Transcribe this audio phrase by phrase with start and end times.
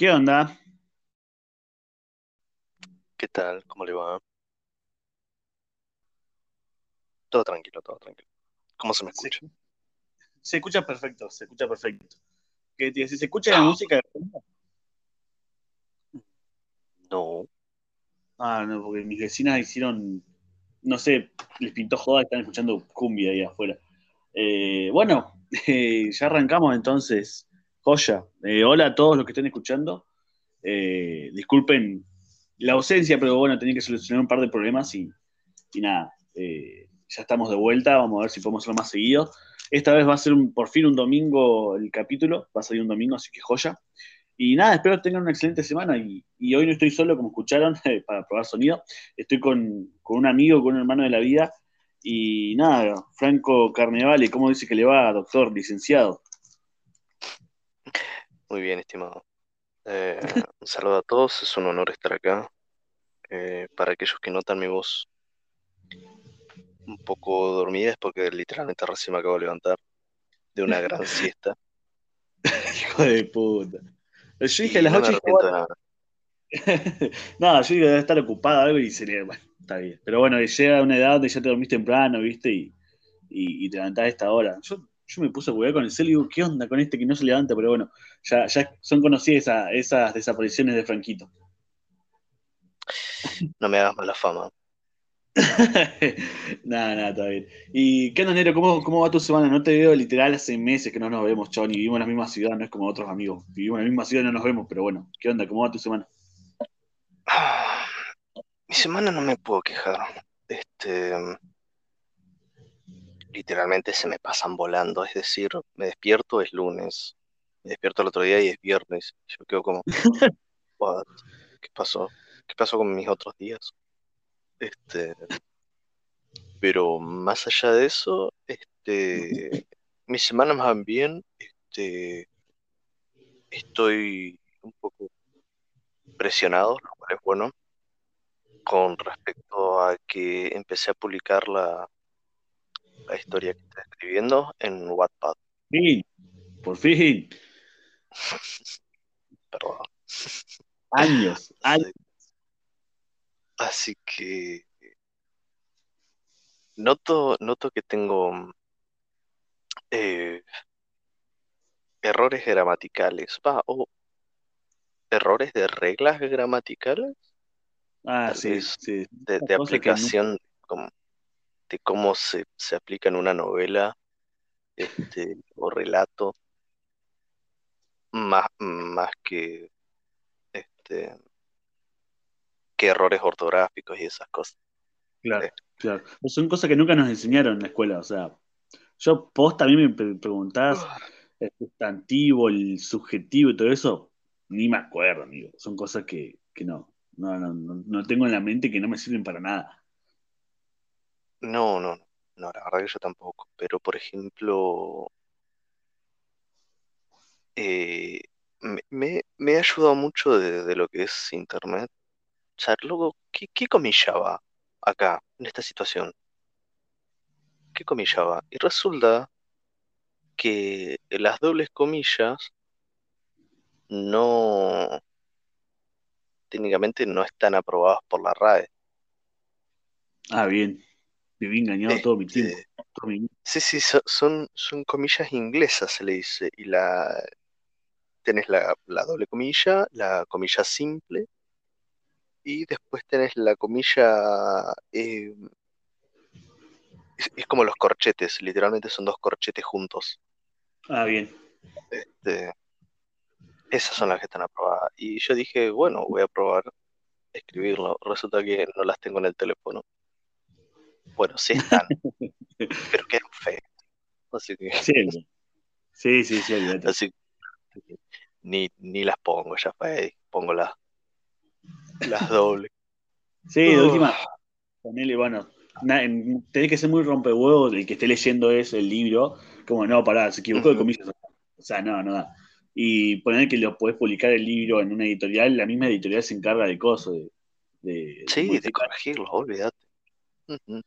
[0.00, 0.58] ¿Qué onda?
[3.18, 3.62] ¿Qué tal?
[3.66, 4.18] ¿Cómo le va?
[7.28, 8.26] Todo tranquilo, todo tranquilo.
[8.78, 9.40] ¿Cómo se me escucha?
[10.40, 12.16] se escucha perfecto, se escucha perfecto.
[12.78, 14.42] ¿Qué te- si se escucha la música de fondo?
[17.10, 17.46] No.
[18.38, 20.24] Ah, no, porque mis vecinas hicieron,
[20.80, 23.78] no sé, les pintó joda, están escuchando cumbia ahí afuera.
[24.32, 25.34] Eh, bueno,
[25.66, 27.46] eh, ya arrancamos entonces.
[27.82, 28.24] Joya.
[28.44, 30.06] Eh, hola a todos los que estén escuchando.
[30.62, 32.04] Eh, disculpen
[32.58, 35.08] la ausencia, pero bueno, tenía que solucionar un par de problemas y,
[35.76, 36.12] nada.
[36.34, 39.30] eh, ya estamos de vuelta, vamos a ver si podemos hacerlo más seguido.
[39.70, 42.82] Esta vez va a ser un- por fin un domingo el capítulo, va a salir
[42.82, 43.76] un domingo, así que joya.
[44.36, 45.96] Y nada, espero tengan una excelente semana.
[45.98, 46.24] Y,
[46.54, 47.74] hoy no estoy solo, como escucharon,
[48.06, 48.82] para probar sonido.
[49.16, 51.52] Estoy con, con un amigo, con un hermano de la vida.
[52.02, 56.22] Y nada, Franco Carnevale, ¿cómo dice que le va, doctor, licenciado?
[58.50, 59.24] Muy bien, estimado.
[59.86, 60.20] Eh,
[60.60, 62.50] un saludo a todos, es un honor estar acá.
[63.30, 65.08] Eh, para aquellos que notan mi voz
[66.86, 69.78] un poco dormida es porque literalmente recién me acabo de levantar
[70.54, 71.54] de una gran siesta
[72.44, 73.78] Hijo de puta.
[74.40, 75.66] Yo dije a las no me 8 arrepiento de nada.
[77.38, 79.22] Nada, yo dije debe estar ocupado algo y se le.
[79.22, 80.00] Bueno, está bien.
[80.04, 82.50] Pero bueno, llega una edad donde ya te dormís temprano, ¿viste?
[82.50, 82.74] Y,
[83.28, 84.58] y, y te levantás a esta hora.
[84.62, 84.78] Yo,
[85.14, 87.06] yo me puse a jugar con el cel y digo, ¿qué onda con este que
[87.06, 87.54] no se levanta?
[87.56, 87.90] Pero bueno,
[88.22, 91.30] ya, ya son conocidas esa- esas desapariciones de Franquito.
[93.60, 94.50] No me hagas mala fama.
[96.64, 97.46] nada, nada, está bien.
[97.72, 98.52] ¿Y qué onda, Nero?
[98.54, 99.48] ¿Cómo, ¿Cómo va tu semana?
[99.48, 102.06] No te veo literal hace meses que no nos vemos, chabón, y vivimos en la
[102.06, 103.44] misma ciudad, no es como otros amigos.
[103.48, 105.46] Vivimos en la misma ciudad y no nos vemos, pero bueno, ¿qué onda?
[105.46, 106.06] ¿Cómo va tu semana?
[107.26, 107.86] Ah,
[108.68, 110.24] Mi semana no me puedo quejar.
[110.48, 111.12] Este,
[113.32, 115.04] literalmente se me pasan volando.
[115.04, 117.16] Es decir, me despierto, es lunes.
[117.62, 119.14] Me despierto el otro día y es viernes.
[119.26, 119.82] Yo quedo como,
[120.78, 121.04] "What?
[121.60, 122.08] ¿Qué pasó?
[122.46, 123.72] ¿Qué pasó con mis otros días?
[124.58, 125.14] Este,
[126.60, 129.66] pero más allá de eso, este,
[130.06, 131.24] mis semanas van bien.
[131.38, 132.28] Este,
[133.50, 135.08] estoy un poco
[136.16, 137.50] presionado, lo cual es bueno,
[138.64, 141.88] con respecto a que empecé a publicar la,
[143.10, 145.34] la historia que estoy escribiendo en Wattpad.
[145.68, 146.02] Fin,
[146.60, 147.28] por fin,
[149.50, 149.78] Perdón.
[150.92, 151.92] años, años.
[153.58, 154.64] Así, que
[156.76, 158.52] noto, noto que tengo
[159.90, 160.42] eh,
[162.00, 163.86] errores gramaticales, va, o
[165.10, 167.16] errores de reglas gramaticales,
[168.06, 169.06] Ah, sí, sí.
[169.10, 170.88] de, aplicación, como-
[171.70, 173.96] de cómo se, se aplica en una novela,
[174.76, 176.34] este, o relato,
[178.12, 179.70] más, más que,
[180.52, 181.16] este,
[182.76, 184.58] que errores ortográficos y esas cosas.
[185.22, 186.02] Claro, Eh, claro.
[186.20, 187.98] Pues Son cosas que nunca nos enseñaron en la escuela.
[187.98, 188.36] O sea,
[188.98, 190.84] yo, vos también me pre- preguntás
[191.38, 194.10] el sustantivo, el subjetivo y todo eso,
[194.48, 195.50] ni me acuerdo, amigo.
[195.56, 198.88] Son cosas que, que no, no, no, no, no tengo en la mente que no
[198.88, 199.79] me sirven para nada.
[201.42, 201.96] No, no,
[202.36, 203.48] no, la verdad que yo tampoco.
[203.56, 205.10] Pero, por ejemplo,
[207.56, 208.20] eh,
[208.60, 211.90] me, me- me ha ayudado mucho de, de lo que es internet.
[212.58, 214.42] O sea, luego, ¿qué, qué comillaba
[214.82, 216.12] acá, en esta situación?
[217.74, 218.44] ¿Qué comillaba?
[218.50, 219.28] Y resulta
[220.36, 222.52] que las dobles comillas
[223.90, 225.00] no,
[226.50, 228.68] técnicamente no están aprobadas por la RAE.
[230.30, 230.82] Ah, bien.
[231.40, 232.56] Viví engañado todo mi tiempo.
[232.94, 236.50] Todo mi- sí, sí, so- son, son comillas inglesas, se le dice.
[236.56, 237.08] Y la,
[238.22, 241.26] tenés la, la doble comilla, la comilla simple,
[242.44, 245.34] y después tenés la comilla, eh,
[247.16, 250.18] es, es como los corchetes, literalmente son dos corchetes juntos.
[250.88, 251.30] Ah, bien.
[251.90, 252.52] Este,
[253.70, 254.90] esas son las que están aprobadas.
[254.96, 256.64] Y yo dije, bueno, voy a probar
[257.32, 257.96] escribirlo.
[258.02, 259.82] Resulta que no las tengo en el teléfono.
[261.16, 261.86] Bueno, sí están,
[262.58, 263.62] pero quedan feas.
[264.32, 264.92] Así que, Sí,
[265.92, 266.54] sí, sí, sí,
[266.84, 267.10] así
[267.70, 267.96] que
[268.42, 270.70] ni, ni las pongo, ya fue, pongo las,
[272.08, 272.70] las dobles.
[273.48, 274.14] Sí, de última,
[274.82, 275.48] ponele, bueno,
[275.82, 279.36] na- en- tenés que ser muy rompehuevos el que esté leyendo eso, el libro,
[279.66, 281.08] como no, pará, se equivocó de comillas.
[281.08, 282.34] O sea, no, no da.
[282.74, 286.34] Y poner que lo podés publicar el libro en una editorial, la misma editorial se
[286.34, 287.14] encarga de cosas,
[287.82, 289.76] de, Sí, de corregirlo, olvídate.
[290.48, 290.80] Ujú.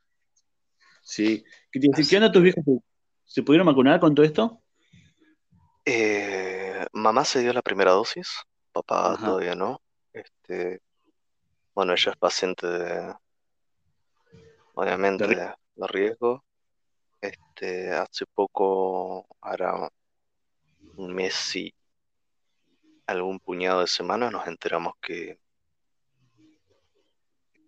[1.03, 1.43] Sí.
[1.71, 2.07] ¿Qué decir?
[2.07, 2.63] ¿Qué onda tus viejos?
[3.25, 4.61] ¿Se, pudieron vacunar con todo esto?
[5.85, 8.29] eh, mamá se dio la primera dosis.
[8.71, 9.25] papá Ajá.
[9.25, 9.81] todavía no.
[10.13, 10.81] Este,
[11.75, 13.13] bueno, ella es paciente de,
[14.73, 16.43] obviamente, de riesgo.
[17.19, 19.89] Este, hace poco, ahora
[20.97, 21.73] un mes y
[23.07, 25.39] algún puñado de semanas, nos enteramos que,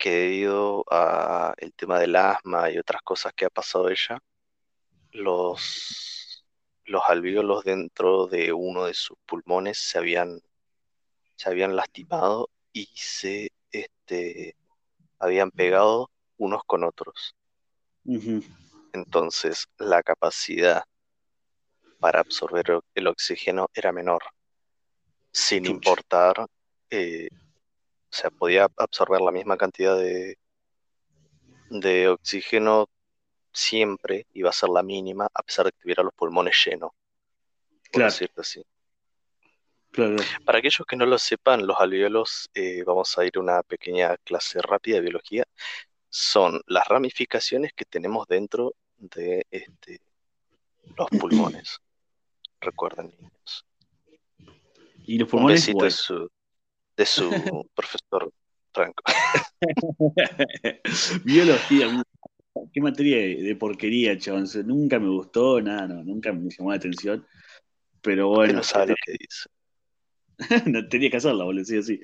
[0.06, 4.20] que debido a el tema del asma y otras cosas que ha pasado ella,
[5.10, 6.46] los,
[6.84, 10.40] los alvéolos dentro de uno de sus pulmones se habían,
[11.36, 14.56] se habían lastimado y se este,
[15.18, 17.36] habían pegado unos con otros.
[18.94, 20.84] Entonces la capacidad
[22.00, 24.22] para absorber el oxígeno era menor,
[25.32, 26.46] sin importar,
[26.92, 27.28] eh,
[28.16, 30.38] o sea, podía absorber la misma cantidad de,
[31.70, 32.90] de oxígeno
[33.54, 36.92] siempre, iba a ser la mínima, a pesar de que tuviera los pulmones llenos,
[37.92, 38.64] por Claro, decirlo así.
[39.92, 40.30] claro.
[40.46, 44.16] Para aquellos que no lo sepan, los alvéolos, eh, vamos a ir a una pequeña
[44.18, 45.44] clase rápida de biología,
[46.10, 50.02] son las ramificaciones que tenemos dentro de este,
[50.98, 51.80] los pulmones.
[52.62, 53.66] Recuerden, niños.
[55.06, 56.30] Y los Un pulmones, besito su,
[56.98, 57.30] de su
[57.76, 58.32] profesor
[58.74, 59.04] Franco.
[61.24, 62.04] Biología,
[62.74, 66.78] qué materia de, de porquería, sea, Nunca me gustó, nada, no, nunca me llamó la
[66.78, 67.26] atención.
[68.02, 69.50] Pero bueno, no sabe lo tenía, que dice.
[70.72, 72.00] no tenía que hacerla, boludo, sí, así.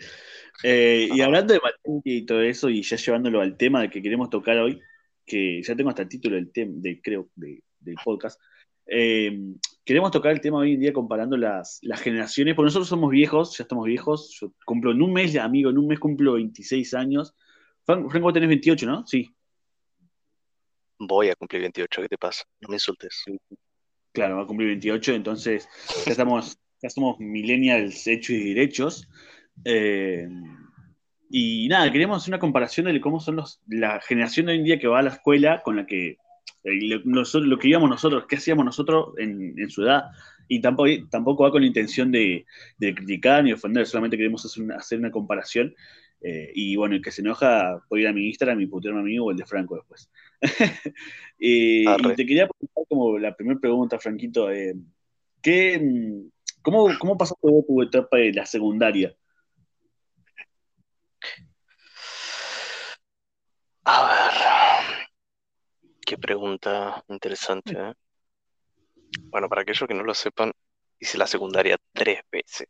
[0.63, 4.29] Eh, y hablando de materia y todo eso, y ya llevándolo al tema que queremos
[4.29, 4.81] tocar hoy,
[5.25, 8.39] que ya tengo hasta el título del tema, de, creo, de- del podcast.
[8.87, 9.37] eh,
[9.83, 13.57] queremos tocar el tema hoy en día comparando las, las generaciones, porque nosotros somos viejos,
[13.57, 14.37] ya estamos viejos.
[14.39, 17.33] Yo cumplo en un mes, amigo, en un mes cumplo 26 años.
[17.85, 19.05] Fran- Franco, vos tenés 28, ¿no?
[19.07, 19.29] Sí.
[20.99, 22.43] Voy a cumplir 28, ¿qué te pasa?
[22.59, 23.23] No me insultes.
[24.13, 25.67] Claro, va a cumplir 28, entonces
[26.05, 29.07] ya estamos, ya somos millennials hechos y derechos.
[29.65, 30.27] Eh,
[31.29, 34.65] y nada, queríamos hacer una comparación de cómo son los, la generación de hoy en
[34.65, 36.17] día que va a la escuela con la que
[37.05, 40.05] nosotros- lo que íbamos nosotros, qué hacíamos nosotros en, en su edad.
[40.47, 42.45] Y tampoco, tampoco va con la intención de,
[42.77, 45.73] de criticar ni ofender, solamente queremos hacer una, hacer una comparación.
[46.23, 49.03] Eh, y bueno, el que se enoja puede ir a mi Instagram y putearme a
[49.03, 50.09] mí o el de Franco después.
[51.43, 54.75] Eh, y te quería preguntar como la primera pregunta, Franquito, eh,
[55.41, 56.29] ¿qué, mm,
[56.61, 59.15] cómo, ¿cómo pasaste tu etapa de la secundaria?
[66.11, 67.93] Qué pregunta interesante, ¿eh?
[69.29, 70.51] Bueno, para aquellos que no lo sepan,
[70.99, 72.67] hice la secundaria tres veces,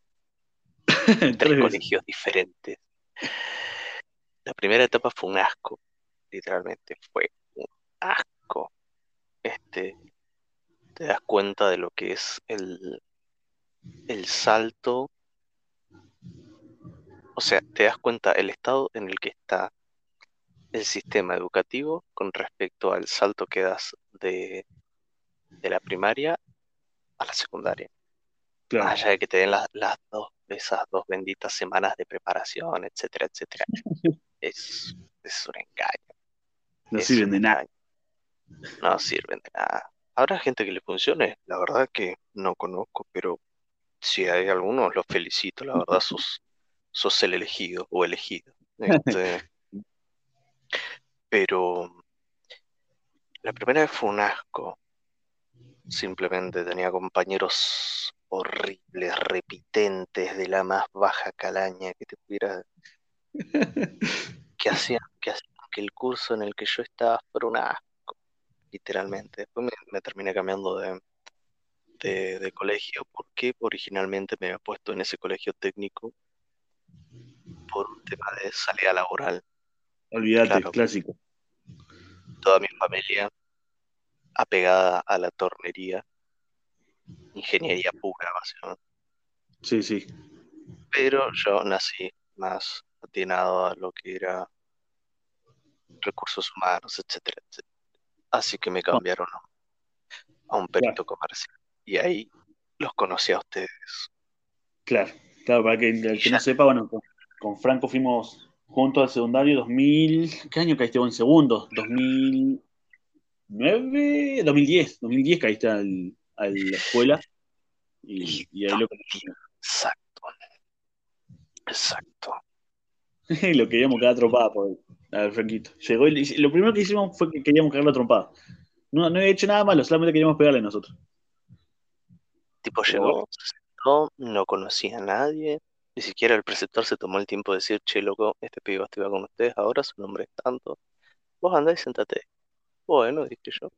[1.22, 1.60] en Tres tres veces.
[1.60, 2.78] colegios diferentes.
[4.44, 5.80] La primera etapa fue un asco,
[6.30, 7.66] literalmente, fue un
[8.00, 8.72] asco.
[9.42, 9.96] Este,
[10.94, 13.02] te das cuenta de lo que es el,
[14.08, 15.10] el salto,
[17.34, 19.74] o sea, te das cuenta el estado en el que está
[20.72, 24.66] el sistema educativo con respecto al salto que das de,
[25.50, 26.40] de la primaria
[27.18, 27.90] a la secundaria.
[28.72, 32.86] Más allá de que te den las, las dos, esas dos benditas semanas de preparación,
[32.86, 33.66] etcétera, etcétera.
[34.42, 36.18] Es, es un engaño,
[36.90, 37.66] no es sirven de nada.
[38.82, 39.92] No sirven de nada.
[40.16, 41.38] ¿Habrá gente que le funcione?
[41.46, 43.40] La verdad que no conozco, pero
[44.00, 45.64] si hay algunos, los felicito.
[45.64, 46.42] La verdad, sos,
[46.90, 48.51] sos el elegido o elegida.
[48.80, 49.48] Este,
[51.30, 52.04] pero
[53.44, 54.78] la primera vez fue un asco.
[55.88, 62.63] Simplemente tenía compañeros horribles, repitentes, de la más baja calaña que te pudiera,
[64.58, 68.18] que hacían, que hacían que el curso en el que yo estaba fuera un asco,
[68.72, 69.44] literalmente.
[69.44, 71.01] Después me, me terminé cambiando de,
[72.00, 76.13] de, de colegio porque originalmente me había puesto en ese colegio técnico
[77.72, 79.44] por un tema de salida laboral.
[80.12, 81.15] Olvídate, Claro, clásico.
[82.41, 83.30] toda mi familia
[84.36, 86.06] apegada a la tornería,
[87.34, 88.84] ingeniería pura, básicamente.
[89.62, 90.08] Sí, sí.
[90.91, 94.48] Pero yo nací más atinado a lo que era
[96.01, 97.74] recursos humanos, etcétera, etcétera.
[98.32, 99.27] Así que me Bueno, cambiaron
[100.50, 101.56] a, un claro, perito comercial.
[101.86, 102.30] Y ahí
[102.80, 104.10] los conocí a ustedes.
[104.84, 105.13] claro.
[105.46, 107.01] Claro, para que el que no sepa, bueno, con,
[107.39, 110.32] con Franco fuimos juntos al secundario 2000.
[110.50, 111.68] ¿Qué año caíste vos en segundo?
[113.50, 114.44] ¿2009?
[114.44, 115.00] 2010.
[115.01, 117.20] 2010 caíste al, a la escuela
[118.04, 118.88] y, y ahí lo
[119.60, 120.22] exacto,
[121.68, 122.34] exacto.
[123.30, 124.78] Y lo queríamos a trompada por
[125.12, 125.72] al Franquito.
[125.78, 128.32] Llegó y le- lo primero que hicimos fue que queríamos cagarlo a trompada.
[128.92, 130.96] No, no había hecho nada malo, solamente queríamos pegarle nosotros.
[132.62, 135.60] Tipo llegó, sentó, no conocía a nadie,
[135.95, 138.86] Ni siquiera el preceptor se tomó el tiempo de decir, che, loco, este pibe va
[138.86, 140.79] a estudiar con ustedes ahora, su nombre es tanto.
[141.41, 142.24] Vos andá y sentate.
[142.88, 143.69] Bueno, dije yo.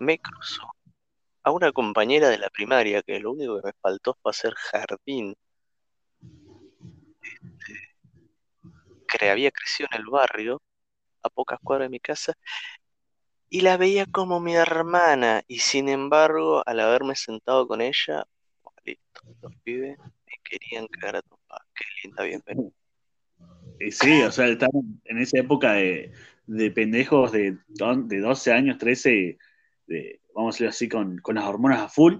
[0.00, 0.62] Me cruzó
[1.42, 5.36] a una compañera de la primaria que lo único que me faltó fue hacer jardín.
[7.22, 7.88] Este,
[9.08, 10.62] que había crecido en el barrio,
[11.22, 12.34] a pocas cuadras de mi casa,
[13.50, 18.24] y la veía como mi hermana, y sin embargo, al haberme sentado con ella,
[18.84, 19.98] listo, los pibes
[20.48, 21.64] querían cagar a papá.
[21.74, 22.70] Qué linda bienvenida.
[23.90, 26.12] Sí, o sea, estamos en esa época de,
[26.46, 29.38] de pendejos de, de 12 años, 13,
[29.86, 32.16] de, vamos a decirlo así, con, con las hormonas a full,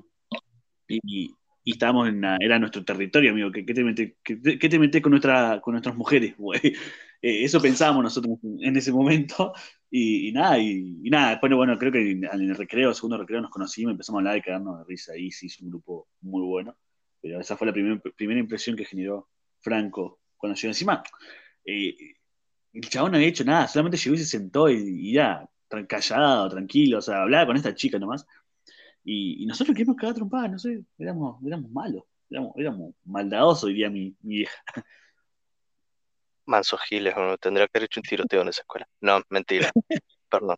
[0.87, 5.11] y, estábamos en era nuestro territorio, amigo, ¿qué, qué te metes qué, te metés con,
[5.11, 6.61] nuestra, con nuestras mujeres, güey?
[7.21, 9.53] Eh, eso pensábamos nosotros en ese momento,
[9.91, 13.91] y, nada, y, nada, después, bueno, creo que en, el recreo, segundo recreo nos conocimos,
[13.91, 16.77] empezamos a hablar y quedarnos de risa, y sí, es un grupo muy bueno,
[17.21, 19.29] pero esa fue la primer, primera impresión que generó
[19.61, 21.03] Franco cuando llegó encima.
[21.65, 21.97] Eh,
[22.73, 25.49] el chabón no había hecho nada, solamente llegó y se sentó y, ya,
[25.89, 28.27] callado, tranquilo, o sea, hablaba con esta chica nomás.
[29.05, 34.15] Y, nosotros queríamos cagar trompada, no sé, éramos, éramos malos, éramos, éramos maldadosos, diría mi,
[34.21, 34.63] vieja.
[36.47, 38.89] Manso Giles, tendría que haber hecho un tiroteo en esa escuela.
[39.01, 39.71] No, mentira,
[40.31, 40.57] perdón.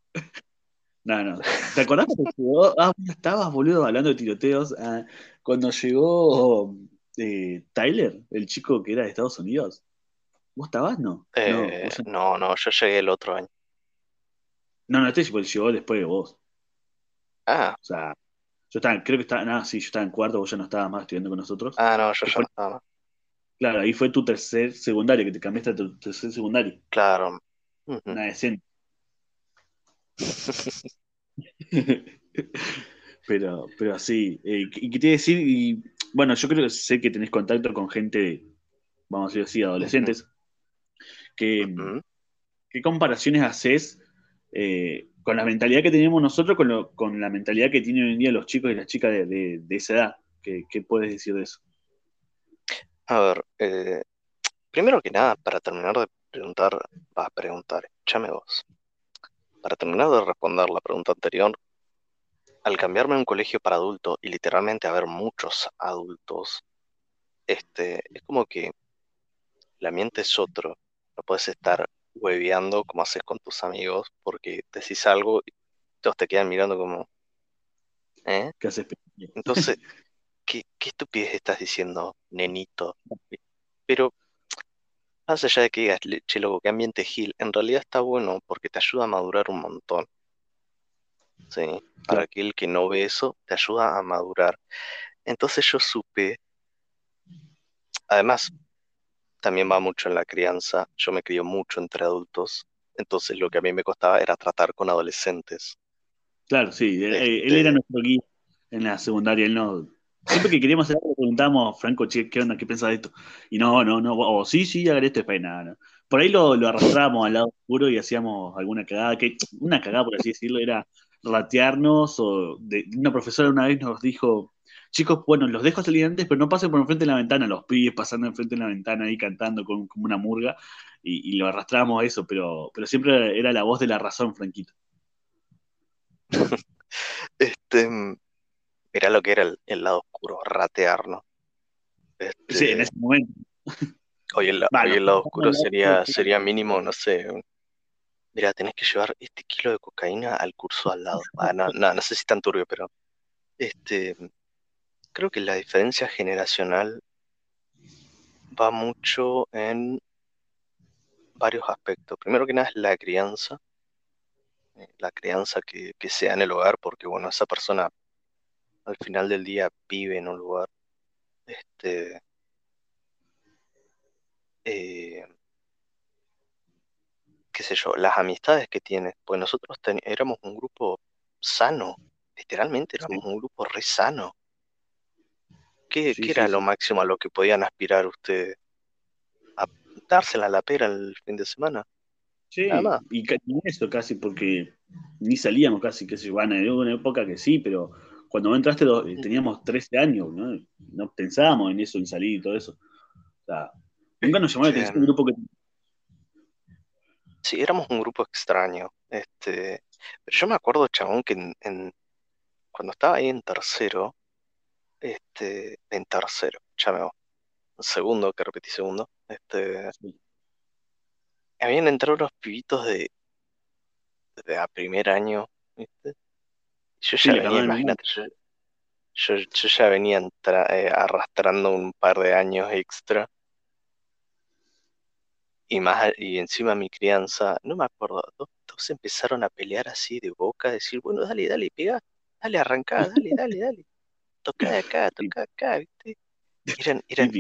[1.03, 1.41] No, no.
[1.75, 2.75] ¿Te acordás cuando llegó?
[2.79, 4.75] Ah, estabas, boludo, hablando de tiroteos.
[4.79, 5.05] Ah,
[5.51, 6.77] cuando llegó
[7.17, 9.83] eh, Tyler, el chico que era de Estados Unidos.
[10.55, 10.97] ¿Vos estabas?
[11.01, 11.27] No.
[11.35, 13.49] Eh, no, no, yo llegué el otro año.
[14.87, 16.37] No, no, este llegó después de vos.
[17.47, 17.75] Ah.
[17.81, 18.15] O sea,
[18.71, 20.89] yo estaba, creo que estaba, nada, sí, yo estaba en cuarto, vos ya no estabas
[20.89, 21.75] más estudiando con nosotros.
[21.79, 22.83] Ah, no, yo ya no estaba más.
[23.59, 26.81] Claro, ahí fue tu tercer secundario, que te cambiaste a tu tercer secundario.
[26.91, 27.41] Claro.
[27.87, 28.63] Una decente.
[33.31, 34.41] pero, pero sí.
[34.43, 35.39] Eh, ¿Y qué te decir?
[35.39, 38.43] Y, bueno, yo creo que sé que tenés contacto con gente,
[39.09, 40.27] vamos a decir así, adolescentes.
[41.37, 41.65] ¿Qué
[42.83, 44.01] comparaciones haces
[44.51, 48.19] eh, con la mentalidad que tenemos nosotros con, con, la mentalidad que tienen hoy en
[48.19, 50.17] día los chicos y las chicas de, esa edad?
[50.43, 51.61] ¿Qué, puedes decir de eso?
[53.07, 54.03] A ver, eh,
[54.73, 56.73] primero que nada, para terminar de preguntar,
[57.17, 58.67] va a preguntar, échame vos.
[59.63, 61.57] Para terminar de responder la pregunta anterior,
[62.65, 66.63] al cambiarme a un colegio para adultos y literalmente haber muchos adultos,
[67.47, 68.73] este, es como que
[69.81, 70.77] el ambiente es otro.
[71.17, 75.53] No puedes estar hueveando como haces con tus amigos porque decís algo y
[76.01, 77.09] todos te quedan mirando como,
[78.25, 78.53] ¿eh?
[78.59, 78.87] ¿Qué haces?
[79.35, 79.77] Entonces,
[80.45, 82.97] ¿qué, qué estupidez estás diciendo, nenito?
[83.87, 84.15] Pero,
[85.27, 88.69] más allá de que digas, che, loco, qué ambiente gil, en realidad está bueno porque
[88.69, 90.07] te ayuda a madurar un montón.
[91.49, 91.63] Sí,
[92.07, 94.59] para aquel que no ve eso, te ayuda a madurar.
[95.25, 96.39] Entonces yo supe,
[98.09, 98.53] además,
[99.41, 100.89] también va mucho en la crianza.
[100.97, 104.75] Yo me crío mucho entre adultos, entonces lo que a mí me costaba era tratar
[104.75, 105.77] con adolescentes.
[106.49, 108.21] Claro, sí, él, este era nuestro guía
[108.71, 109.89] en la secundaria, él no...
[110.27, 112.57] Siempre que queríamos hacer algo, preguntábamos, Franco, che, ¿qué onda?
[112.57, 113.13] ¿Qué pensás de esto?
[113.49, 115.77] Y no, no, no, o sí, sí, hagan esto, después nada,
[116.09, 120.05] Por ahí lo, lo arrastrábamos al lado oscuro y hacíamos alguna cagada, que una cagada,
[120.05, 120.87] por así decirlo, era
[121.23, 124.55] ratearnos, o de, una profesora una vez nos dijo,
[124.91, 127.65] chicos, bueno, los dejo salir antes, pero no pasen por enfrente de la ventana, los
[127.65, 130.57] pibes pasando enfrente de la ventana ahí cantando como una murga,
[131.03, 134.75] y, lo arrastramos a eso, pero, pero siempre era la voz de la razón, Franquito.
[137.39, 137.89] este,
[138.93, 141.25] era lo que era el, lado oscuro, ratear, ¿no?
[142.49, 143.33] Sí, en este ese momento.
[144.35, 147.27] Hoy el, lado oscuro sería, sería mínimo, no sé,
[148.33, 151.21] mira, tenés que llevar este kilo de cocaína al curso al lado.
[151.39, 152.91] Ah, no, no, no sé si tan turbio, pero
[153.59, 154.17] este,
[155.13, 157.03] creo que la diferencia generacional
[158.61, 160.01] va mucho en
[161.35, 162.19] varios aspectos.
[162.19, 163.59] Primero que nada es la crianza,
[164.77, 167.89] eh, la crianza que, que sea en el hogar, porque bueno, esa persona
[168.85, 170.69] al final del día vive en un lugar.
[171.47, 172.23] Este,
[174.65, 175.27] eh,
[177.71, 181.01] sé yo, las amistades que tienes, pues nosotros éramos un grupo
[181.39, 181.97] sano,
[182.37, 184.35] literalmente éramos un grupo re sano.
[185.89, 188.57] ¿Qué, era lo máximo a lo que podían aspirar ustedes?
[189.57, 189.67] ¿A
[190.09, 191.85] dársela a la pera el fin de semana?
[192.49, 192.69] Sí,
[193.11, 193.25] y
[193.65, 194.75] eso casi, porque
[195.21, 197.93] ni salíamos casi, que se van en una época que sí, pero
[198.29, 200.59] cuando entraste eh, teníamos 13 años, ¿no?
[200.93, 202.73] No pensábamos en eso, en salir y todo eso.
[202.73, 203.71] O sea,
[204.21, 205.33] nunca nos llamó la atención un grupo que...
[207.43, 208.93] Sí, éramos un grupo extraño.
[209.09, 209.83] Este,
[210.25, 211.93] pero yo me acuerdo, chabón, que en,
[212.71, 214.15] cuando estaba ahí en tercero,
[215.01, 217.09] este, en tercero, ya me
[217.79, 220.21] segundo, que repetí segundo, este, Sí.
[221.59, 223.11] habían entrado unos pibitos de,
[224.45, 226.15] de a primer año, ¿viste?
[227.01, 228.25] Yo Sí, ya le venía, el imagínate, yo,
[229.15, 233.29] yo, yo ya venía entra- eh, arrastrando un par de años extra
[235.71, 240.21] y más y encima mi crianza, no me acuerdo, dos, dos empezaron a pelear así
[240.21, 242.01] de boca, a decir, bueno, dale, dale, pega,
[242.43, 243.87] dale, arrancá, dale, dale, dale,
[244.43, 246.19] toca de acá, toca de acá, ¿viste?
[246.77, 247.33] Eran, eran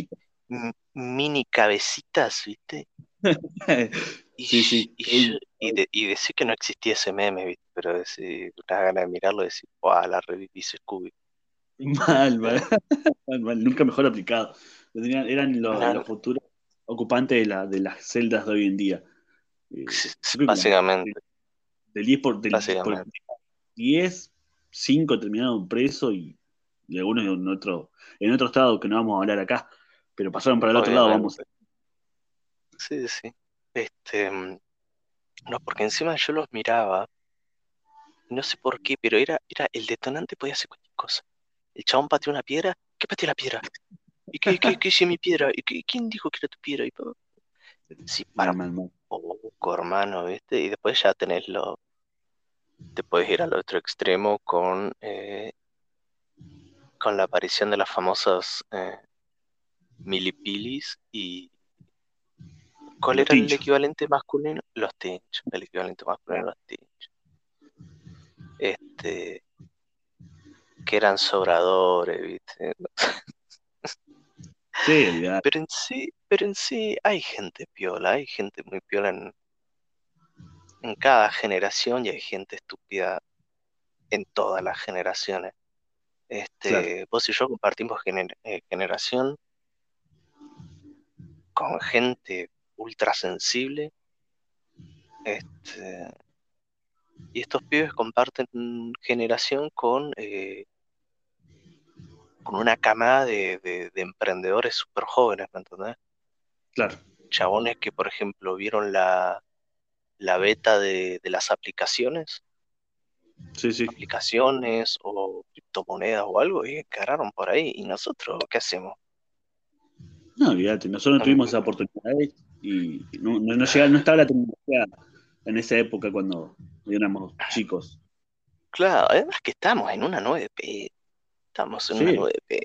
[0.94, 2.88] mini cabecitas, ¿viste?
[4.36, 4.94] Y, Sí, sí.
[4.96, 7.64] y, y, de- y decir que no existía ese meme, ¿viste?
[7.74, 10.08] Pero decir, una gana de mirarlo y decir, ¡guau!
[10.08, 11.12] La reviví Scooby.
[11.78, 12.60] Mal, mal,
[13.26, 14.54] mal, mal, nunca mejor aplicado.
[14.94, 16.39] Eran los futuros
[16.90, 19.04] ocupantes de, la, de las celdas de hoy en día.
[19.70, 19.84] Eh,
[20.44, 21.12] básicamente,
[21.94, 23.10] del 10 por, del, por básicamente.
[23.76, 24.32] 10,
[24.70, 26.36] 5 terminaron presos y,
[26.88, 29.70] y algunos en otro, en otro estado que no vamos a hablar acá,
[30.16, 31.38] pero pasaron para el otro lado, vamos.
[31.38, 31.60] Obviamente.
[32.76, 33.32] Sí, sí.
[33.72, 34.58] Este, mm,
[35.48, 37.08] no, porque encima yo los miraba,
[38.30, 41.22] no sé por qué, pero era, era el detonante podía hacer cualquier cosa.
[41.72, 43.60] El chabón pateó una piedra, ¿qué pateó la piedra?
[44.32, 45.50] ¿Y qué, qué, qué hice mi piedra?
[45.54, 46.86] ¿Y qué- quién dijo que era tu piedra?
[46.86, 46.92] Y,
[48.06, 48.90] sí, para mal.
[49.08, 50.60] poco, hermano, ¿viste?
[50.60, 51.78] Y después ya tenés lo,
[52.94, 55.52] te puedes ir al otro extremo con, eh,
[56.98, 58.98] con la aparición de las famosas eh,
[60.04, 61.50] milipilis y
[63.00, 64.60] ¿cuál Los era el equivalente masculino?
[64.74, 67.10] Los tinchos, el equivalente masculino los tinchos.
[68.58, 69.42] Este,
[70.86, 72.74] que eran sobradores, ¿viste?
[74.86, 75.22] Sí.
[75.42, 79.34] Pero en sí, pero en sí hay gente piola, hay gente muy piola en,
[80.82, 83.20] en cada generación y hay gente estúpida
[84.10, 85.52] en todas las generaciones.
[86.58, 86.78] Claro.
[86.86, 89.36] Este, vos y yo compartimos gener- eh, generación
[91.52, 93.92] con gente ultra sensible.
[95.24, 96.08] Este,
[97.32, 100.64] y estos pibes comparten generación con, eh,
[102.42, 105.96] con una camada de, de- de emprendedores súper jóvenes, ¿me entendés?
[106.72, 106.96] Claro.
[107.30, 109.42] Chabones que, por ejemplo, vieron la,
[110.18, 112.44] la beta de, de las aplicaciones,
[113.54, 113.86] Sí, sí.
[113.86, 117.72] aplicaciones o criptomonedas o algo, y encararon por ahí.
[117.74, 118.94] ¿Y nosotros qué hacemos?
[120.36, 120.88] No, olvídate.
[120.88, 122.12] Nosotros no tuvimos esa oportunidad
[122.62, 124.86] y no, no, no llegaba- no estaba la tecnología
[125.44, 128.00] en esa época cuando éramos chicos.
[128.70, 130.88] Claro, además que estamos en una 9P,
[131.60, 132.16] estamos en una Sí.
[132.16, 132.60] 9P,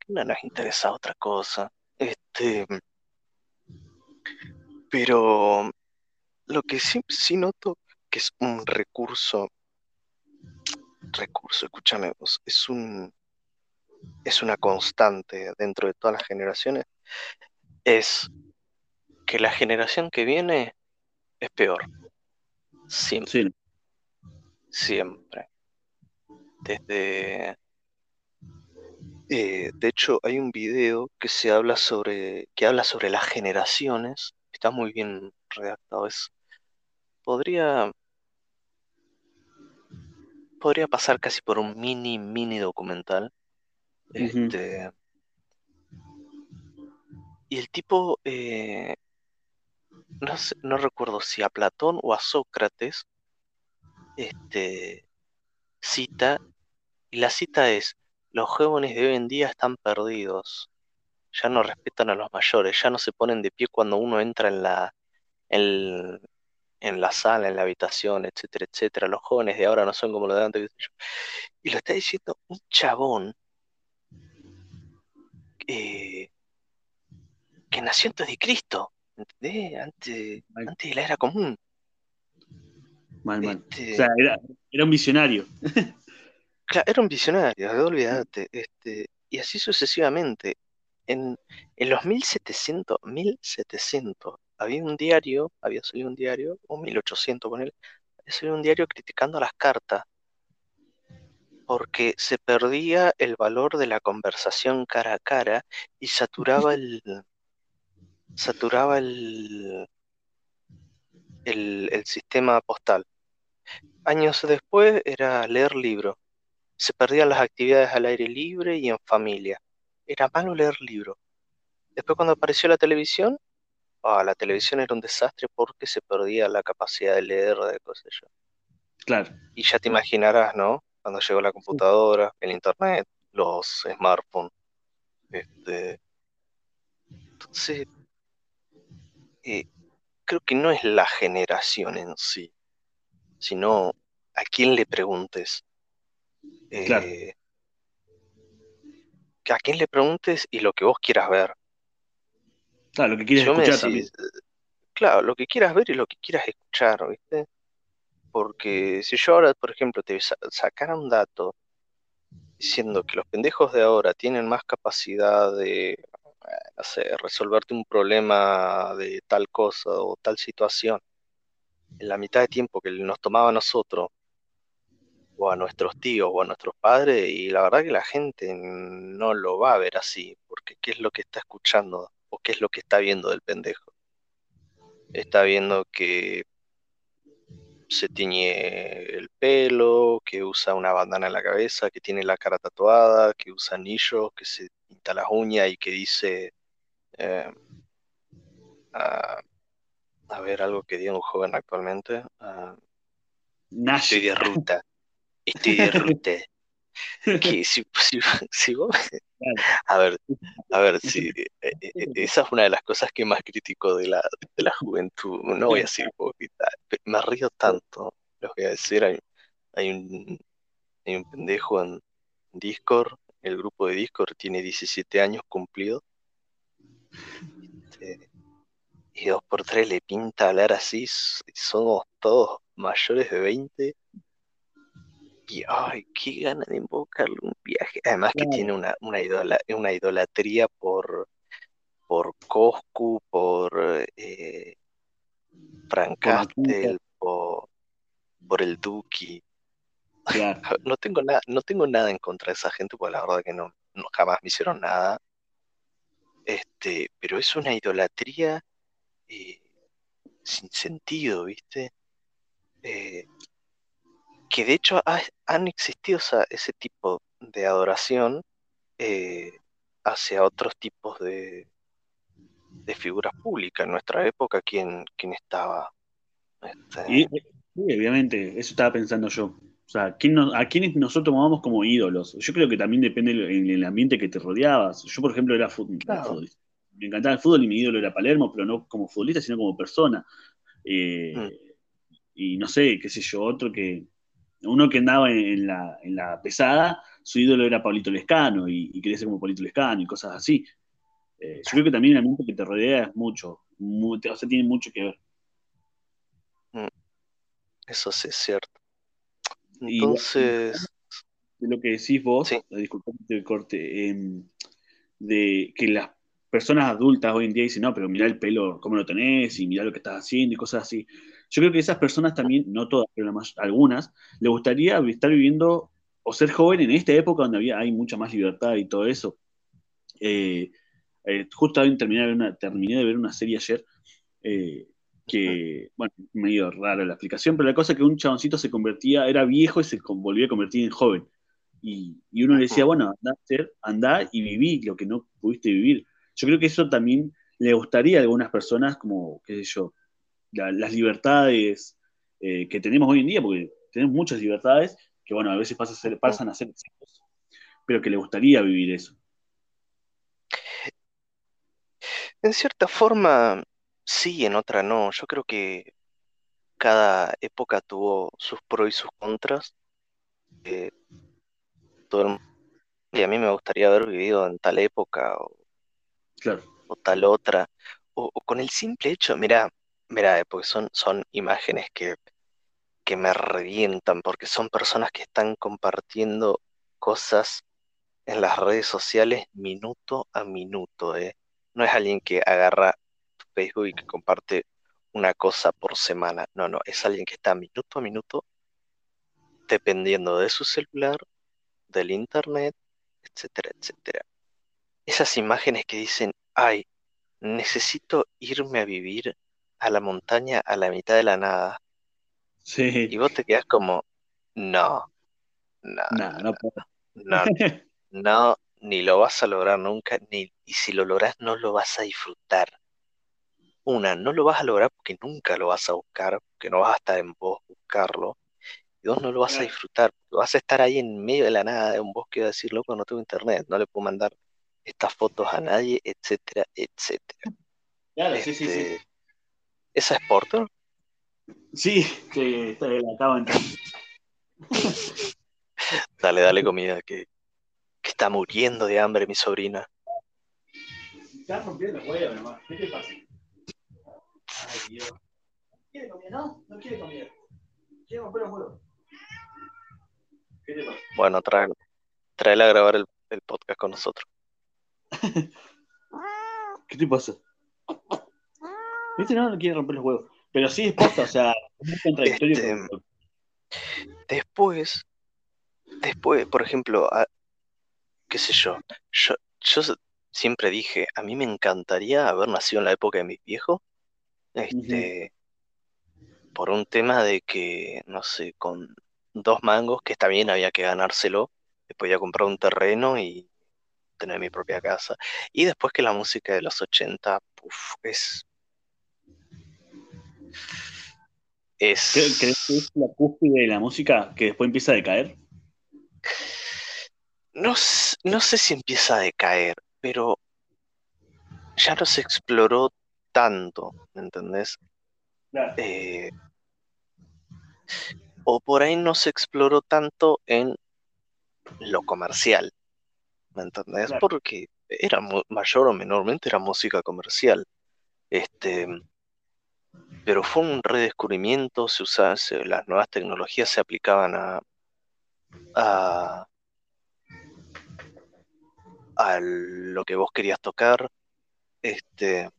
[0.00, 1.70] que no nos interesa otra cosa.
[1.98, 2.66] Este,
[4.90, 5.70] pero
[6.46, 9.48] lo que sí, sí noto que es un recurso,
[11.12, 13.12] recurso, escúchame vos, es un,
[14.24, 16.86] es una constante dentro de todas las generaciones,
[17.84, 18.28] es
[19.26, 20.74] que la generación que viene
[21.38, 21.84] es peor.
[22.88, 23.54] Siempre, Sí,
[24.70, 25.48] siempre.
[26.62, 27.56] Desde,
[29.30, 34.34] eh, de hecho, hay un video que se habla sobre, que habla sobre las generaciones.
[34.52, 36.06] Está muy bien redactado.
[36.06, 36.30] Es,
[37.24, 37.92] podría,
[40.60, 43.32] podría pasar casi por un mini, mini documental.
[44.12, 44.90] Este,
[47.48, 48.94] y el tipo, eh,
[50.20, 53.06] no sé- no recuerdo si a Platón o a Sócrates,
[54.16, 55.04] este,
[55.80, 56.38] cita,
[57.10, 57.96] y la cita es,
[58.32, 60.70] los jóvenes de hoy en día están perdidos,
[61.32, 64.48] ya no respetan a los mayores, ya no se ponen de pie cuando uno entra
[64.48, 64.94] en la,
[65.48, 66.20] en,
[66.80, 69.08] en la sala, en la habitación, etcétera, etcétera.
[69.08, 70.70] Los jóvenes de ahora no son como los de antes.
[71.62, 73.34] Y lo está diciendo un chabón
[75.66, 76.30] eh,
[77.70, 79.80] que nació antes de Cristo, ¿entendés?
[79.80, 81.56] Antes, antes de la era común.
[83.22, 83.64] mal, mal.
[83.70, 84.38] Este, O sea, era,
[84.70, 85.46] era un visionario.
[86.70, 88.48] Claro, era un visionario, olvídate.
[88.52, 90.56] Este, y así sucesivamente.
[91.06, 91.36] En,
[91.76, 97.74] en los 1700, 1700, había un diario, había salido un diario, o 1800 con él,
[98.18, 100.04] había salido un diario criticando las cartas,
[101.66, 105.64] porque se perdía el valor de la conversación cara a cara
[105.98, 107.02] y saturaba el,
[108.36, 109.88] saturaba el,
[111.44, 113.04] el, el sistema postal.
[114.04, 116.16] Años después era leer libros.
[116.80, 119.60] Se perdían las actividades al aire libre y en familia.
[120.06, 121.14] Era malo leer libros.
[121.90, 123.38] Después cuando apareció la televisión,
[124.02, 128.10] ah, la televisión era un desastre porque se perdía la capacidad de leer, de cosas
[128.18, 128.28] yo.
[129.04, 129.30] Claro.
[129.54, 130.82] Y ya te imaginarás, ¿no?
[131.02, 134.52] Cuando llegó la computadora, el internet, los smartphones,
[135.30, 136.00] este,
[137.10, 137.86] Entonces,
[139.42, 139.68] eh,
[140.24, 142.50] creo que no es la generación en sí,
[143.38, 143.90] sino
[144.34, 145.62] a quién le preguntes.
[146.86, 147.06] Claro.
[147.06, 147.34] Eh,
[149.50, 151.54] a quién le preguntes y lo que vos quieras ver.
[152.92, 154.08] Claro, lo que me escuchar decís, también.
[154.94, 157.46] claro, lo que quieras ver y lo que quieras escuchar, ¿viste?
[158.32, 161.54] Porque si yo ahora, por ejemplo, te sa- sacara un dato
[162.58, 165.96] diciendo que los pendejos de ahora tienen más capacidad de, eh,
[166.76, 171.00] no sé, resolverte un problema de tal cosa o tal situación
[171.98, 174.08] en la mitad de tiempo que nos tomaba a nosotros,
[175.40, 179.32] o a nuestros tíos, o a nuestros padres, y la verdad que la gente no
[179.32, 182.60] lo va a ver así, porque ¿qué es lo que está escuchando o qué es
[182.60, 183.94] lo que está viendo del pendejo?
[185.14, 186.44] Está viendo que
[187.88, 192.58] se tiñe el pelo, que usa una bandana en la cabeza, que tiene la cara
[192.58, 196.52] tatuada, que usa anillos, que se pinta las uñas y que dice,
[197.16, 197.50] eh,
[198.92, 199.40] ah,
[200.28, 202.24] a ver, algo que diga un joven actualmente,
[203.70, 204.84] estoy de ruta,
[205.54, 206.30] estoy de ruta.
[207.40, 208.96] Que si, si- si vos-
[209.38, 209.62] Claro.
[209.86, 210.18] a ver,
[210.70, 214.06] a ver, si, eh, eh, esa es una de las cosas que más critico de
[214.08, 214.22] la,
[214.56, 215.40] de la juventud.
[215.42, 216.66] No voy a decir hipócrita,
[217.04, 219.18] me río tanto, les voy a decir, hay,
[219.72, 220.38] hay un,
[221.06, 222.00] hay un pendejo en
[222.52, 226.02] Discord, el grupo de Discord tiene 17 años cumplidos,
[227.90, 228.30] este,
[229.14, 231.06] y dos por tres le pinta hablar así,
[231.54, 233.94] somos todos mayores de 20, y
[235.68, 238.00] ay, qué gana de invocarle un viaje.
[238.04, 241.28] Además que tiene una, una, idola- una idolatría por,
[242.06, 244.74] por Coscu, por eh,
[245.88, 246.18] Frank.
[246.20, 247.68] Castle, por,
[248.46, 249.42] por el Duki.
[250.24, 250.60] Claro.
[250.84, 253.52] No tengo nada, no tengo nada en contra de esa gente, porque la verdad que
[253.52, 255.18] no, no jamás me hicieron nada.
[256.44, 258.60] Este, pero es una idolatría
[259.28, 259.60] eh,
[260.42, 261.92] sin sentido, ¿viste?
[262.82, 263.26] Eh,
[264.50, 266.18] que de hecho ha- han existido
[266.50, 268.42] ese tipo de adoración
[268.98, 269.52] eh,
[270.04, 271.66] hacia otros tipos de,
[272.84, 273.86] de figuras públicas.
[273.86, 275.90] En nuestra época, ¿quién, quién estaba?
[276.62, 279.46] Este, Y, sí, obviamente, eso estaba pensando yo.
[279.46, 282.36] O sea, ¿quién nos- ¿a quiénes nosotros tomamos como ídolos?
[282.38, 285.04] Yo creo que también depende del el ambiente que te rodeabas.
[285.04, 286.24] Yo, por ejemplo, era Claro.
[286.24, 286.58] futbolista.
[286.96, 289.76] Me encantaba el fútbol y mi ídolo era Palermo, pero no como futbolista, sino como
[289.76, 290.24] persona.
[290.84, 291.70] Eh, Mm.
[292.34, 294.04] Y no sé, qué sé yo, otro que.
[294.62, 299.00] Uno que andaba en la, en la pesada, su ídolo era Pablito Lescano y, y
[299.00, 300.64] quería ser como Pablito Lescano y cosas así.
[301.38, 304.48] Eh, yo creo que también el ambiente que te rodea es mucho, mu- o sea,
[304.48, 305.18] tiene mucho que ver.
[307.86, 308.68] eso sí es cierto.
[309.80, 310.86] Entonces,
[311.60, 312.56] lo que decís vos, Sí.
[312.56, 312.88] eh,
[313.28, 314.44] el corte, em,
[315.18, 316.10] de que las
[316.50, 319.66] personas adultas hoy en día dicen, no, pero mirá el pelo, cómo lo tenés, y
[319.66, 321.06] mirá lo que estás haciendo, y cosas así.
[321.50, 325.90] Yo creo que esas personas también, no todas, pero may- algunas, le gustaría estar viviendo
[326.22, 329.38] o ser joven en esta época donde había, hay mucha más libertad y todo eso.
[330.20, 330.70] Eh,
[331.24, 333.84] eh, justo terminé de ver una, terminé de ver una serie ayer,
[334.42, 334.88] eh,
[335.26, 339.28] que, bueno, medio rara la explicación, pero la cosa es que un chaboncito se convertía,
[339.28, 341.28] era viejo y se volvía a convertir en joven.
[341.82, 343.38] Y, y uno le decía, bueno, andá,
[343.82, 346.06] andá y viví lo que no pudiste vivir.
[346.36, 349.94] Yo creo que eso también le gustaría a algunas personas, como, qué sé yo,
[350.52, 351.96] la- las libertades
[352.40, 355.92] eh, que tenemos hoy en día, porque tenemos muchas libertades, que bueno, a veces pasa
[355.92, 357.22] a ser- pasan a ser excesos,
[357.86, 359.14] pero que le gustaría vivir eso.
[362.42, 363.62] en cierta forma,
[364.04, 365.10] sí, en otra no.
[365.12, 365.94] Yo creo que
[366.78, 369.74] cada época tuvo sus pros y sus contras.
[370.64, 370.90] Eh,
[372.08, 372.38] todo el-
[373.12, 375.56] y a mí me gustaría haber vivido en tal época o,
[376.40, 377.68] Claro, o tal otra.
[378.14, 379.70] O, o con el simple hecho, mira,
[380.10, 382.16] mira, porque son, son imágenes que,
[383.04, 386.60] que me revientan, porque son personas que están compartiendo
[386.98, 387.64] cosas
[388.26, 391.36] en las redes sociales minuto a minuto, ¿eh?
[391.74, 392.94] No es alguien que agarra
[393.54, 394.66] Facebook y que comparte
[395.12, 396.46] una cosa por semana.
[396.54, 398.44] No, no, es alguien que está minuto a minuto
[399.68, 401.18] dependiendo de su celular,
[401.88, 402.74] del internet,
[403.22, 404.24] etcétera, etcétera.
[405.06, 406.86] Esas imágenes que dicen, ay,
[407.40, 409.36] necesito irme a vivir
[409.80, 411.78] a la montaña a la mitad de la nada.
[412.62, 414.04] sí, Y vos te quedás como,
[414.54, 415.12] no,
[415.82, 416.04] no,
[416.42, 416.74] no puedo.
[417.14, 417.44] no,
[418.10, 421.98] no, ni lo vas a lograr nunca, ni, y si lo logras no lo vas
[422.00, 422.68] a disfrutar.
[423.84, 426.94] Una, no lo vas a lograr porque nunca lo vas a buscar, porque no vas
[426.94, 428.36] a estar en vos buscarlo.
[429.02, 431.50] Y dos, no lo vas a disfrutar, porque vas a estar ahí en medio de
[431.52, 433.86] la nada de un bosque y vas a decir, loco, no tengo internet, no le
[433.86, 434.32] puedo mandar
[434.84, 437.40] estas fotos a nadie, etcétera, etcétera.
[438.14, 438.86] Claro, sí, sí, sí.
[439.94, 440.66] ¿Esa es Porter?
[441.72, 443.60] Sí, que está- la acabo de entrar.
[446.22, 447.26] Dale, dale comida, que,
[448.02, 449.86] que está muriendo de hambre mi sobrina.
[451.40, 452.60] Estás rompiendo el huevo nomás.
[452.68, 453.08] ¿Qué te pasa?
[454.68, 455.10] Ay, Dios.
[455.90, 456.30] ¿Quiere comida?
[456.30, 457.26] No, no quiere comida.
[458.06, 458.80] Quiere romper los huevos.
[460.64, 460.98] ¿Qué te pasa?
[461.16, 461.68] Bueno, trae,
[462.36, 464.24] tráela a grabar el, el podcast con nosotros.
[466.86, 467.32] ¿Qué te pasa?
[469.16, 470.30] No, no quiere romper los huevos.
[470.52, 472.54] Pero sí es posta, o sea, es muy contradictorio.
[472.56, 473.04] Este, con-
[474.28, 475.02] Después,
[476.02, 477.26] después, por ejemplo, a-
[478.28, 478.78] qué sé yo,
[479.10, 479.82] yo, yo
[480.30, 483.80] siempre dije, a mí me encantaría haber nacido en la época de mis viejos,
[484.54, 485.32] este,
[486.52, 488.94] por un tema de que, no sé, con
[489.32, 491.50] dos mangos, que está bien, había que ganárselo,
[491.88, 493.48] después ya comprar un terreno y
[494.16, 495.16] tener mi propia casa.
[495.52, 498.44] Y después que la música de los 80, puf, es...
[501.78, 502.14] Es...
[502.14, 505.36] ¿Cre- ¿Crees que es la cúspide de la música que después empieza a decaer?
[507.52, 507.74] No,
[508.24, 510.38] no sé si empieza a decaer, pero
[511.76, 512.92] ya no se exploró
[513.32, 514.76] tanto, ¿me entendés?
[515.50, 515.74] Claro.
[515.76, 516.30] Eh,
[518.44, 520.74] o por ahí no se exploró tanto en
[521.80, 522.72] lo comercial,
[523.54, 524.06] ¿me entendés?
[524.06, 524.20] Claro.
[524.20, 527.64] Porque era mayor o menormente era música comercial.
[528.28, 528.86] Este,
[530.24, 534.60] pero fue un redescubrimiento, se usaban, se- las nuevas tecnologías se aplicaban a,
[535.74, 536.46] a,
[539.16, 541.08] a lo que vos querías tocar.
[541.82, 542.50] Este,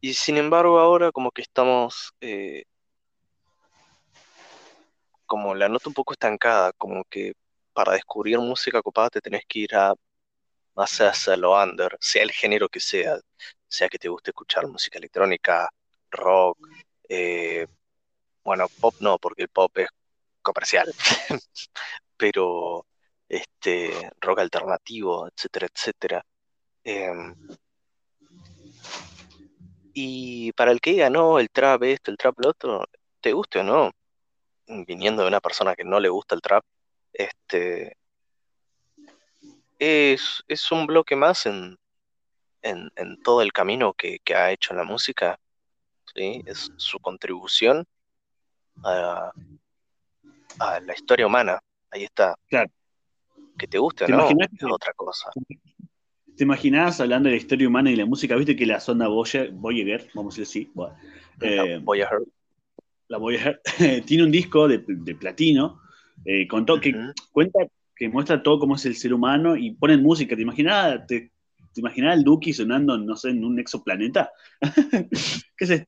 [0.00, 2.64] y sin embargo ahora como que estamos, eh,
[5.26, 7.32] como la nota un poco estancada, como que
[7.72, 9.94] para descubrir música copada te tenés que ir a
[10.74, 13.18] más hacia lo under, sea el género que sea,
[13.68, 15.70] sea que te guste escuchar música electrónica,
[16.10, 16.58] rock,
[17.08, 17.66] eh,
[18.44, 19.88] bueno, pop no, porque el pop es
[20.42, 20.92] comercial,
[22.16, 22.86] pero
[23.28, 26.26] este rock alternativo, etcétera, etcétera.
[26.84, 27.34] Em,
[29.92, 32.86] y para el que diga, no, el trap esto, el trap lo otro,
[33.20, 33.90] te guste o no,
[34.86, 36.64] viniendo de una persona que no le gusta el trap,
[37.12, 37.96] este
[39.78, 41.78] es, es un bloque más en,
[42.62, 45.38] en, en todo el camino que, que ha hecho en la música,
[46.14, 46.42] ¿sí?
[46.46, 47.84] Es su contribución
[48.84, 49.32] a,
[50.58, 51.58] a la historia humana.
[51.90, 52.34] Ahí está.
[52.48, 52.70] Claro.
[53.56, 55.30] Que te guste ¿Te no, imaginas es que- otra cosa.
[56.36, 58.36] ¿Te imaginás hablando de la historia humana y la música?
[58.36, 60.96] ¿Viste que la sonda Voyager, Voyager vamos a decir así, bueno,
[61.40, 62.20] eh, Voy a ver.
[63.08, 63.60] la Voyager,
[64.06, 65.80] tiene un disco de, de platino,
[66.24, 66.94] eh, con todo, que
[67.32, 67.58] cuenta,
[67.96, 70.36] que muestra todo cómo es el ser humano y ponen música.
[70.36, 71.32] ¿Te imaginás, te,
[71.78, 74.32] te imaginás el Duki sonando, no sé, en un exoplaneta?
[75.56, 75.86] ¿Qué esto?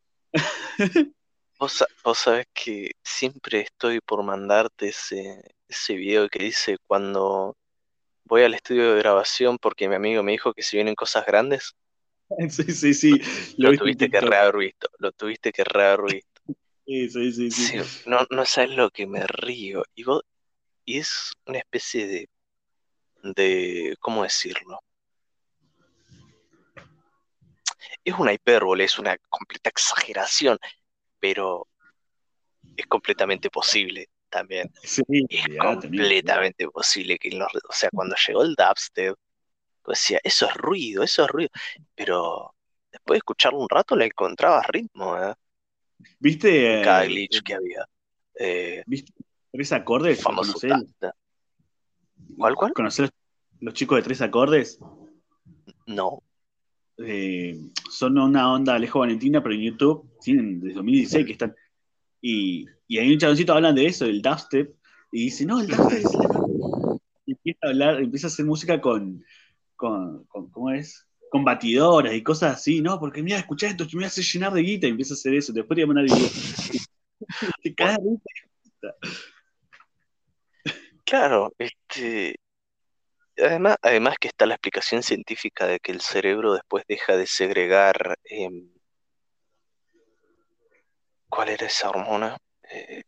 [1.58, 7.56] Vos, vos sabés que siempre estoy por mandarte ese, ese video que dice cuando
[8.24, 11.74] voy al estudio de grabación porque mi amigo me dijo que si vienen cosas grandes,
[12.48, 13.20] Sí, sí, sí.
[13.58, 16.40] lo, tuviste que rehaber visto, lo tuviste que rehaber visto.
[16.86, 17.62] Sí, sí, sí, sí.
[17.62, 19.84] Sí, no, no sabes lo que me río.
[19.94, 20.22] Y vos,
[20.84, 22.28] y es una especie de,
[23.22, 24.80] de, ¿cómo decirlo?
[28.10, 30.58] Es una hipérbole, es una completa exageración,
[31.18, 31.68] pero
[32.76, 34.70] es completamente posible también.
[34.82, 39.16] Sí, Es completamente posible que los, o sea, cuando llegó el dubstep,
[39.82, 41.50] pues decía, eso es ruido, eso es ruido,
[41.94, 42.54] pero
[42.90, 45.34] después de escucharlo un rato le encontrabas ritmo, ¿eh?
[46.18, 46.80] ¿Viste?
[46.82, 47.86] Cada eh, glitch que había.
[48.34, 49.12] Eh, ¿Viste?
[49.52, 50.22] ¿Tres acordes?
[50.22, 50.58] famoso
[52.36, 52.72] ¿Cuál, cuál?
[52.72, 53.10] ¿Conocés los,
[53.60, 54.78] los chicos de tres acordes?
[55.86, 56.22] No.
[57.02, 57.58] Eh,
[57.90, 61.54] son una onda Alejo Valentina, pero en YouTube tienen desde 2016 que están.
[62.20, 64.74] Y, y hay un chaboncito hablan de eso, del dubstep,
[65.12, 67.00] y dice, no, el dubstep es la mejor".
[67.26, 69.24] Y empieza a hablar, empieza a hacer música con,
[69.76, 71.06] con, ¿cómo es?
[71.30, 72.98] Con batidoras y cosas así, ¿no?
[72.98, 75.52] Porque mira, escuchá esto, que me hace llenar de guita y empieza a hacer eso.
[75.52, 76.10] Después te voy a mandar el
[77.62, 78.94] te risa.
[81.04, 82.36] Claro, este,
[83.42, 88.18] además, además que está la explicación científica de que el cerebro después deja de segregar,
[88.24, 88.72] em,
[91.28, 92.36] ¿cuál era esa hormona?
[92.62, 93.02] Eh,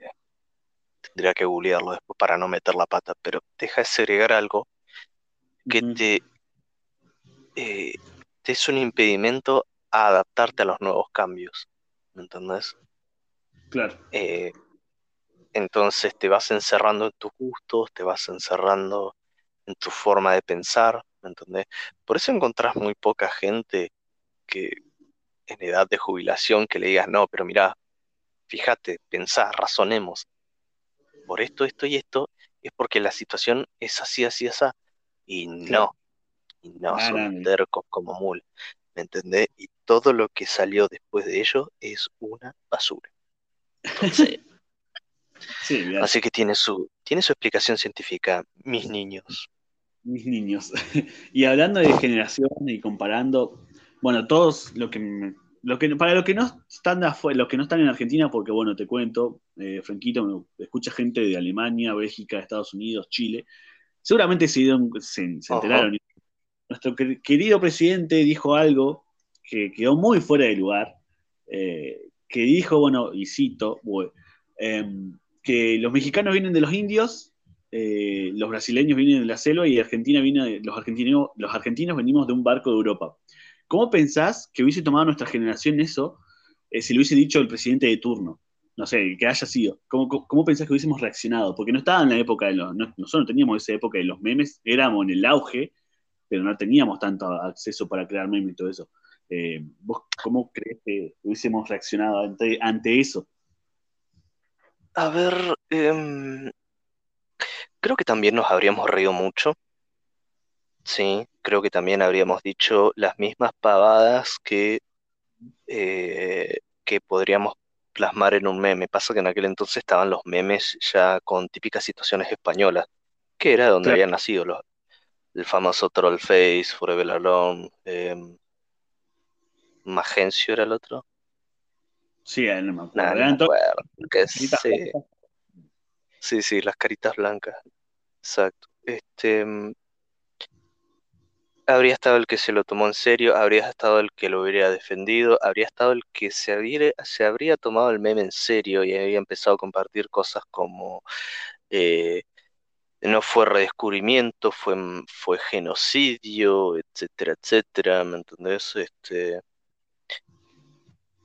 [1.00, 4.66] tendría que googlearlo después para no meter la pata, pero deja de segregar algo
[5.68, 6.22] que te,
[7.54, 7.92] eh,
[8.42, 11.68] te es un impedimento a adaptarte a los nuevos cambios,
[12.14, 12.76] ¿me entendés?
[13.70, 13.96] Claro.
[14.10, 14.52] Eh,
[15.52, 19.14] entonces te vas encerrando en tus gustos, te vas encerrando
[19.66, 21.66] en tu forma de pensar, ¿me entendés?
[22.04, 23.92] Por eso encontrás muy poca gente
[24.46, 24.72] que
[25.46, 27.76] en edad de jubilación que le digas, no, pero mira,
[28.46, 30.26] fíjate, pensá, razonemos.
[31.26, 32.30] Por esto, esto y esto,
[32.62, 34.64] es porque la situación es así, así, así.
[35.26, 35.96] Y no,
[36.60, 38.44] y no, son tercos como mul,
[38.94, 39.48] ¿me entendés?
[39.56, 43.10] Y todo lo que salió después de ello es una basura.
[45.62, 49.48] sí, así que tiene su, tiene su explicación científica, mis niños.
[50.04, 50.72] Mis niños.
[51.32, 53.66] y hablando de generación y comparando,
[54.00, 57.80] bueno, todos lo que lo que, para los que no están los que no están
[57.80, 63.08] en Argentina, porque bueno, te cuento, eh, Franquito, escucha gente de Alemania, Bélgica, Estados Unidos,
[63.08, 63.46] Chile,
[64.00, 64.68] seguramente se,
[65.00, 65.96] se, enteraron.
[66.68, 69.04] Nuestro querido presidente dijo algo
[69.42, 70.94] que quedó muy fuera de lugar,
[71.46, 73.80] eh, que dijo, bueno, y cito,
[74.56, 77.32] em, que los mexicanos vienen de los indios,
[77.70, 82.26] eh, los brasileños vienen de la selva y Argentina viene los, argentinos, los argentinos venimos
[82.26, 83.16] de un barco de Europa.
[83.66, 86.18] ¿Cómo pensás que hubiese tomado nuestra generación eso
[86.70, 88.40] eh, si lo hubiese dicho el presidente de turno?
[88.76, 89.80] No sé, que haya sido.
[89.88, 91.54] ¿Cómo, cómo, pensás que hubiésemos reaccionado?
[91.54, 92.74] Porque no estaba en la época de los.
[92.74, 95.72] nosotros no teníamos esa época de los memes, éramos en el auge,
[96.28, 98.88] pero no teníamos tanto acceso para crear memes y todo eso.
[99.28, 102.22] Eh, ¿Vos cómo crees que hubiésemos reaccionado
[102.60, 103.28] ante, eso?
[104.94, 105.34] A ver,
[105.70, 106.50] em,
[107.80, 109.54] creo que también nos habríamos reído mucho.
[110.84, 114.80] Sí, creo que también habríamos dicho las mismas pavadas que,
[115.66, 117.54] eh, que podríamos
[117.92, 118.88] plasmar en un meme.
[118.88, 122.86] Pasa que en aquel entonces estaban los memes ya con típicas situaciones españolas,
[123.38, 124.60] que era donde habían nacido los,
[125.34, 128.38] el famoso Troll Face, Forever Alone, em,
[129.84, 131.06] Magencio era el otro.
[132.24, 133.36] Sí, no me acuerdo.
[136.18, 136.42] sí.
[136.42, 137.56] sí, las caritas blancas.
[138.18, 138.68] Exacto.
[138.84, 139.74] Este, em,
[141.66, 144.70] habría estado el que se lo tomó en serio, habría estado el que lo hubiera
[144.70, 149.18] defendido, habría estado el que se, se habría tomado el meme en serio y había
[149.18, 151.02] empezado a compartir cosas como
[151.70, 152.22] eh,
[153.02, 154.76] no fue redescubrimiento, fue,
[155.08, 158.76] fue genocidio, etcétera, etcétera, ¿me entendés?
[158.76, 159.40] Este,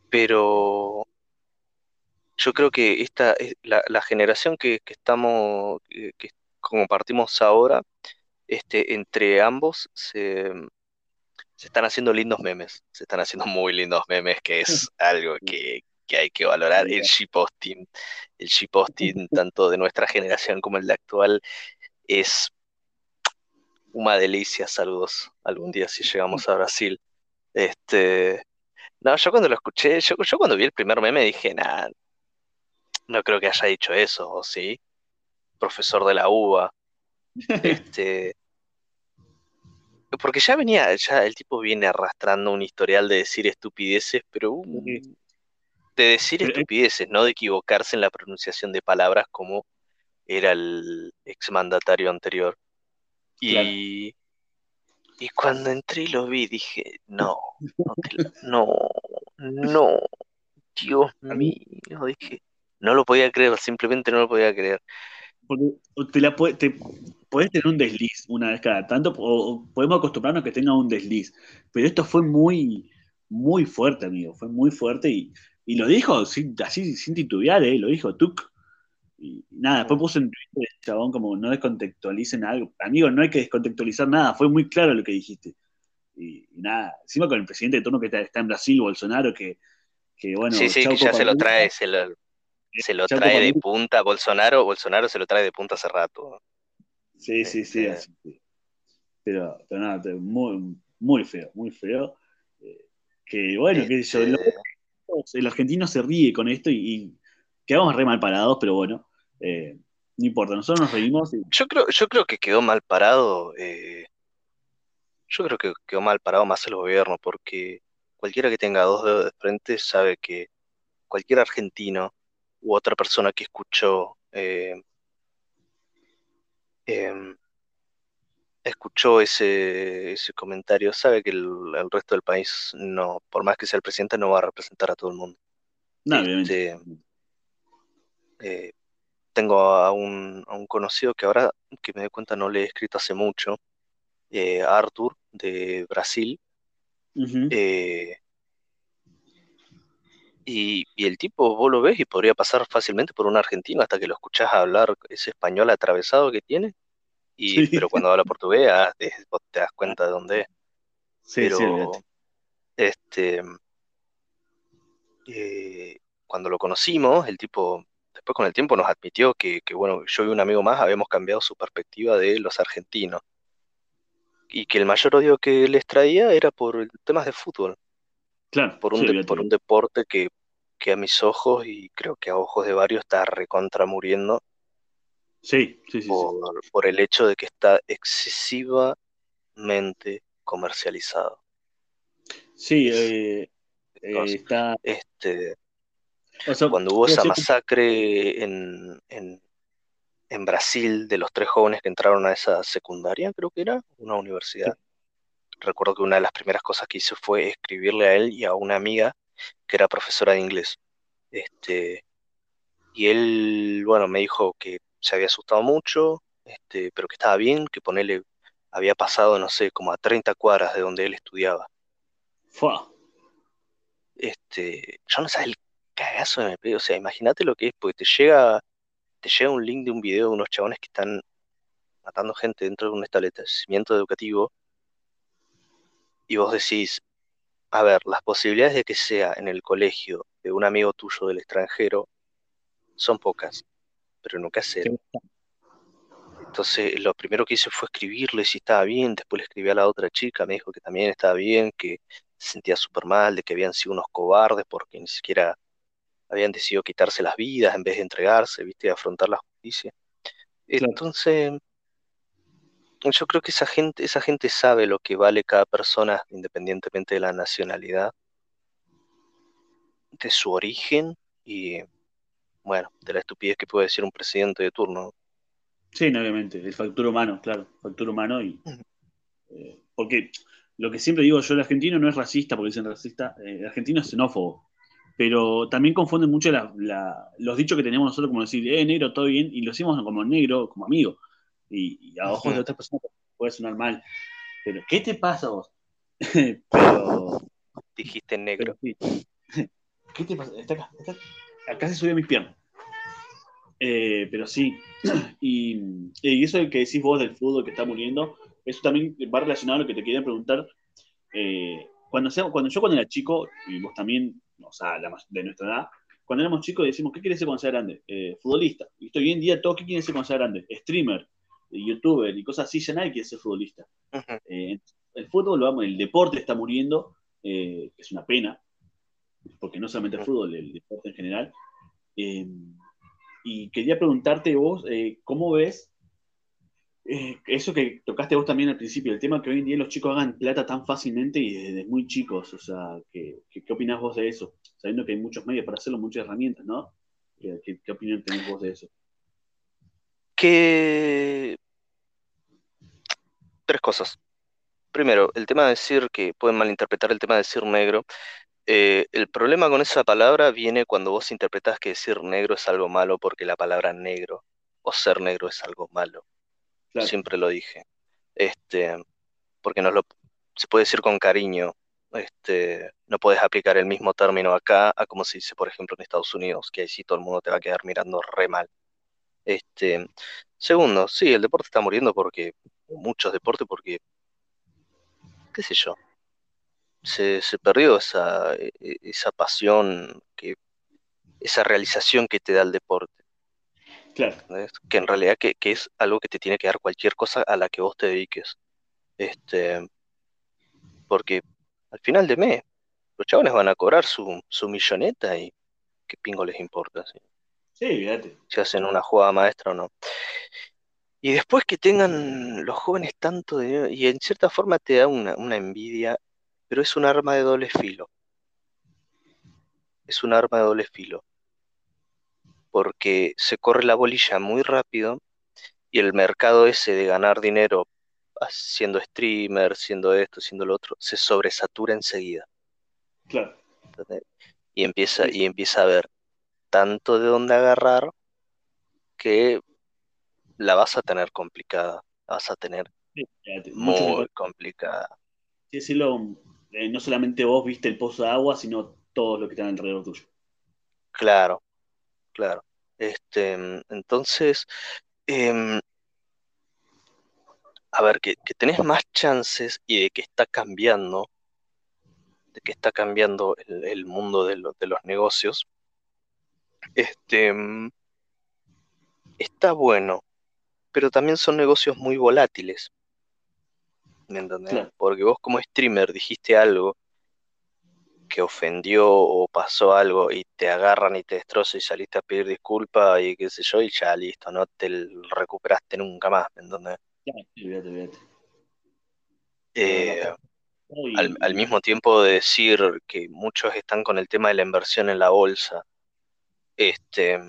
[0.10, 1.08] pero
[2.38, 7.82] yo creo que esta, la, la generación que, estamos, que, que compartimos ahora,
[8.48, 10.52] este, entre ambos se,
[11.58, 15.84] están haciendo lindos memes, se están haciendo muy lindos memes, que es algo que,
[16.17, 16.88] hay que valorar.
[16.88, 17.88] El shitposting,
[18.38, 21.41] el shitposting tanto de nuestra generación como el de actual
[22.08, 22.50] es
[23.91, 24.67] una delicia.
[24.67, 27.02] Saludos algún día si llegamos a Brasil.
[27.54, 28.43] Este,
[29.02, 31.90] no, yo cuando lo escuché, yo, yo cuando vi el primer meme dije, nada,
[33.08, 34.80] no creo que haya dicho eso, ¿o sí?
[35.60, 36.72] Profesor de la UBA.
[37.64, 38.36] Este,
[40.20, 46.04] porque ya venía, ya el tipo viene arrastrando un historial de decir estupideces, pero de
[46.04, 49.66] decir estupideces, no de equivocarse en la pronunciación de palabras como
[50.26, 52.58] era el exmandatario anterior.
[53.40, 54.16] Y,
[55.20, 57.38] y cuando entré y lo vi, dije, no,
[58.44, 58.68] no,
[59.38, 60.00] no,
[60.80, 62.42] Dios mío, dije,
[62.80, 64.82] no lo podía creer, simplemente no lo podía creer.
[65.48, 66.76] Porque te, la puede, te
[67.30, 70.88] puedes tener un desliz una vez cada tanto, o, podemos acostumbrarnos a que tenga un
[70.88, 71.34] desliz.
[71.72, 72.92] Pero esto fue muy,
[73.30, 74.34] muy fuerte, amigo.
[74.34, 75.34] Fue muy fuerte y,
[75.66, 77.78] lo dijo así sin titubear, ¿eh?
[77.78, 78.52] lo dijo Tuk.
[79.18, 82.74] Y nada, después puso en Twitter el chabón como no descontextualicen algo.
[82.80, 85.56] Amigo, no hay que descontextualizar nada, fue muy claro lo que dijiste.
[86.16, 89.60] Y, nada, encima con el presidente de turno que está, en Brasil, Bolsonaro, que,
[90.16, 90.56] que bueno.
[90.56, 92.14] Sí, sí, que ya se lo trae, se lo,
[92.72, 94.02] se lo trae de punta.
[94.04, 96.42] Bolsonaro, Bolsonaro se lo trae de punta hace rato.
[97.18, 98.42] Sí, sí, sí, este,
[99.24, 102.16] Pero, pero nada, muy, muy feo, muy feo.
[102.62, 102.86] Eh,
[103.26, 107.18] que bueno, que yo, este el argentino se ríe con esto y,
[107.66, 109.07] quedamos re mal parados, pero bueno,
[109.40, 109.77] eh,
[110.17, 111.31] no importa, nosotros nos reímos.
[111.50, 114.08] Yo, creo, yo creo que quedó mal parado, eh,
[115.27, 117.81] yo creo que quedó mal parado más el gobierno, porque
[118.17, 120.48] cualquiera que tenga dos dedos de frente sabe que
[121.08, 122.13] cualquier argentino
[122.62, 124.81] u otra persona que escuchó eh,
[126.85, 127.35] em,
[128.63, 133.77] escuchó ese, ese comentario sabe que el, resto del país no, por más que sea
[133.77, 135.38] el presidente, no va a representar a todo el mundo.
[136.06, 136.79] No, este,
[138.40, 138.71] eh,
[139.38, 141.52] tengo a un, a un, conocido que ahora,
[141.83, 143.58] que me doy cuenta, no le he escrito hace mucho,
[144.31, 146.40] eh, Arthur, de Brasil.
[150.44, 154.08] Y, el tipo, vos lo ves y podría pasar fácilmente por un argentino hasta que
[154.08, 156.73] lo escuchás hablar ese español atravesado que tiene.
[157.35, 157.67] Y, Sí.
[157.67, 160.48] Pero cuando habla portugués, ah, te, vos te das cuenta de dónde es.
[161.21, 162.00] Sí, Pero sí,
[162.75, 163.44] este,
[165.27, 167.85] eh, cuando lo conocimos, el tipo,
[168.28, 171.08] después con el tiempo nos admitió que, que, bueno, yo y un amigo más habíamos
[171.08, 173.21] cambiado su perspectiva de los argentinos.
[174.50, 177.78] Y que el mayor odio que les traía era por temas de fútbol.
[178.50, 180.30] Claro, por sí, un, de- por un deporte que,
[180.78, 184.42] que a mis ojos y creo que a ojos de varios está recontra muriendo
[185.42, 186.28] Sí, sí, sí, sí.
[186.71, 188.86] por, el hecho de que está excesivamente
[190.44, 191.40] comercializado.
[192.56, 193.50] Sí, eh, eh,
[194.02, 194.75] entonces, está.
[194.84, 195.56] este,
[196.46, 199.42] O sea, cuando hubo esa masacre en, en,
[200.29, 204.15] en Brasil de los tres jóvenes que entraron a esa secundaria, creo que era, una
[204.15, 204.77] universidad,
[205.60, 208.54] recuerdo que una de las primeras cosas que hice fue escribirle a él y a
[208.54, 209.15] una amiga
[209.65, 210.77] que era profesora de inglés.
[211.31, 212.06] Este,
[212.94, 217.67] y él, bueno, me dijo que se había asustado mucho, este, pero que estaba bien,
[217.67, 218.23] que ponele,
[218.71, 221.67] había pasado, no sé, como a 30 cuadras de donde él estudiaba.
[222.50, 222.90] Fua.
[224.15, 225.56] Este, yo no sé el
[225.98, 228.62] cagazo que me pegué, o sea, imagínate lo que es, porque te llega,
[229.19, 231.21] te llega un link de un video de unos chabones que están
[232.04, 234.52] matando gente dentro de un establecimiento educativo
[236.27, 237.02] y vos decís,
[237.71, 241.39] a ver, las posibilidades de que sea en el colegio de un amigo tuyo del
[241.39, 242.08] extranjero
[242.95, 243.65] son pocas,
[244.21, 244.98] pero nunca cero.
[246.45, 249.87] Entonces, lo primero que hice fue escribirle si estaba bien, después le escribí a la
[249.87, 252.02] otra chica, me dijo que también estaba bien, que
[252.37, 255.58] se sentía súper mal, de que habían sido unos cobardes porque ni siquiera
[256.30, 259.92] habían decidido quitarse las vidas en vez de entregarse, viste, y afrontar la justicia.
[260.67, 261.54] Entonces,
[263.02, 267.21] yo creo que esa gente, esa gente sabe lo que vale cada persona, independientemente de
[267.21, 268.12] la nacionalidad,
[270.12, 271.15] de su origen
[271.46, 271.80] y,
[272.63, 275.13] bueno, de la estupidez que puede decir un presidente de turno.
[275.92, 276.60] Sí, obviamente.
[276.60, 277.67] El factor humano, claro.
[277.82, 278.60] Factor humano y.
[279.50, 280.32] Eh, porque
[280.78, 283.65] lo que siempre digo yo, el argentino no es racista, porque dicen racista, eh, el
[283.67, 284.69] argentino es xenófobo.
[285.18, 289.12] Pero también confunden mucho la- la- los dichos que tenemos nosotros, como decir, eh, negro,
[289.13, 291.18] todo bien, y lo decimos como negro, como amigo.
[291.70, 293.02] Y, y a ojos de otras personas
[293.36, 294.02] puede sonar mal.
[294.63, 295.70] Pero, ¿qué te pasa vos?
[296.72, 297.42] pero,
[297.96, 298.78] Dijiste negro.
[298.82, 299.28] pero sí.
[300.13, 300.52] ¿Qué te pasa?
[300.60, 301.22] Está acá, está acá.
[301.68, 302.56] Acá se subió a mis piernas.
[303.80, 304.74] Eh, pero sí,
[305.42, 305.76] y,
[306.22, 309.82] y eso que decís vos del fútbol que está muriendo, eso también va relacionado a
[309.82, 310.68] lo que te quería preguntar.
[311.34, 315.44] Eh, cuando, sea- cuando yo cuando era chico, y vos también, o sea, la de
[315.44, 315.88] nuestra edad,
[316.28, 318.04] cuando éramos chicos decimos, ¿qué quieres ser cuando sea grande?
[318.06, 318.86] Eh, futbolista.
[319.00, 320.65] Y hoy en día, todo, ¿qué quiere ser cuando sea grande?
[320.70, 321.22] Streamer,
[321.72, 323.86] eh, youtuber y cosas así, ya nadie quiere ser futbolista.
[324.50, 324.78] Eh,
[325.13, 328.62] el fútbol, vamos, el deporte está muriendo, eh, es una pena,
[329.60, 331.54] porque no solamente el fútbol, el deporte en general.
[333.44, 334.84] Y quería preguntarte vos,
[335.24, 335.90] ¿cómo ves
[337.08, 339.88] eh, eso que tocaste vos también al principio, el tema que hoy en día los
[339.88, 342.54] chicos hagan plata tan fácilmente y desde muy chicos?
[342.54, 344.56] O sea, ¿qué, qué, qué opinás vos de eso?
[344.76, 346.94] Sabiendo que hay muchos medios para hacerlo, muchas herramientas, ¿no?
[347.40, 348.88] ¿Qué, qué, qué opinión tenés vos de eso?
[350.36, 351.56] Que
[353.66, 354.20] tres cosas.
[354.92, 358.06] Primero, el tema de decir que pueden malinterpretar el tema de decir negro.
[358.66, 362.90] Eh, el problema con esa palabra viene cuando vos interpretás que decir negro es algo
[362.90, 364.44] malo porque la palabra negro
[364.82, 366.26] o ser negro es algo malo.
[367.06, 367.85] Siempre lo dije.
[368.35, 368.98] Este,
[369.62, 370.04] porque no lo,
[370.56, 371.73] se puede decir con cariño.
[372.13, 376.04] Este, no puedes aplicar el mismo término acá a como se dice, por ejemplo, en
[376.04, 378.69] Estados Unidos, que ahí sí todo el mundo te va a quedar mirando re mal.
[379.43, 380.08] Este,
[380.58, 382.54] segundo, sí, el deporte está muriendo porque,
[382.89, 384.00] muchos deportes, porque,
[385.54, 385.95] qué sé yo,
[387.04, 390.56] se, se perdió esa, e- e- esa pasión, que,
[391.39, 393.23] esa realización que te da el deporte,
[394.18, 394.36] claro.
[394.90, 397.56] Que en realidad que, que es algo que te tiene que dar cualquier cosa a
[397.56, 398.58] la que vos te dediques.
[399.18, 399.88] Este,
[401.08, 401.42] porque
[401.92, 402.62] al final de mes,
[403.18, 405.54] los chabones van a cobrar su, su milloneta y
[406.06, 407.20] qué pingo les importa, ¿sí?
[407.74, 408.38] sí, fíjate.
[408.48, 409.92] si hacen una jugada maestra o no.
[411.22, 415.36] Y después que tengan los jóvenes tanto dinero, y en cierta forma te da una,
[415.36, 416.18] una envidia,
[416.68, 418.10] pero es un arma de doble filo.
[420.06, 421.24] Es un arma de doble filo,
[422.78, 425.17] porque se corre la bolilla muy rápido
[425.90, 427.88] y el mercado ese de ganar dinero
[428.52, 432.48] siendo streamer, siendo esto, siendo lo otro, se sobresatura enseguida.
[433.28, 433.58] Claro.
[433.84, 434.21] ¿entendés?
[434.75, 436.08] Y empieza, Sí, y empieza a haber
[436.69, 438.12] tanto de dónde agarrar
[439.17, 439.60] que
[440.58, 443.71] la vas a tener complicada, la vas a tener Sí, fíjate.
[443.73, 445.10] Mucho muy complicada.
[445.71, 449.69] Sí, eh, no solamente vos viste el pozo de agua, sino todos los que están
[449.69, 450.25] alrededor tuyo.
[451.10, 451.63] Claro,
[452.38, 452.63] claro.
[453.00, 453.54] Este,
[453.90, 454.65] entonces,
[455.27, 455.79] em,
[457.92, 461.29] a ver, que, que tenés más chances y de que está cambiando,
[462.54, 465.67] de que está cambiando el, el mundo de, lo- de los negocios,
[466.96, 467.90] este, mm,
[469.38, 470.23] está bueno,
[470.92, 472.92] pero también son negocios muy volátiles,
[474.27, 474.71] ¿me entendés?
[474.73, 474.92] Claro.
[474.98, 476.96] Porque vos como streamer dijiste algo
[478.28, 482.48] que ofendió o pasó algo y te agarran y te destrozan y saliste a pedir
[482.48, 487.63] disculpas y qué sé yo, y ya listo, no te recuperaste nunca más, ¿me sí,
[487.63, 488.17] olvídate, olvídate.
[489.73, 490.34] Eh,
[491.17, 495.10] al, al mismo tiempo de decir que muchos están con el tema de la inversión
[495.10, 495.84] en la bolsa,
[496.78, 497.40] este,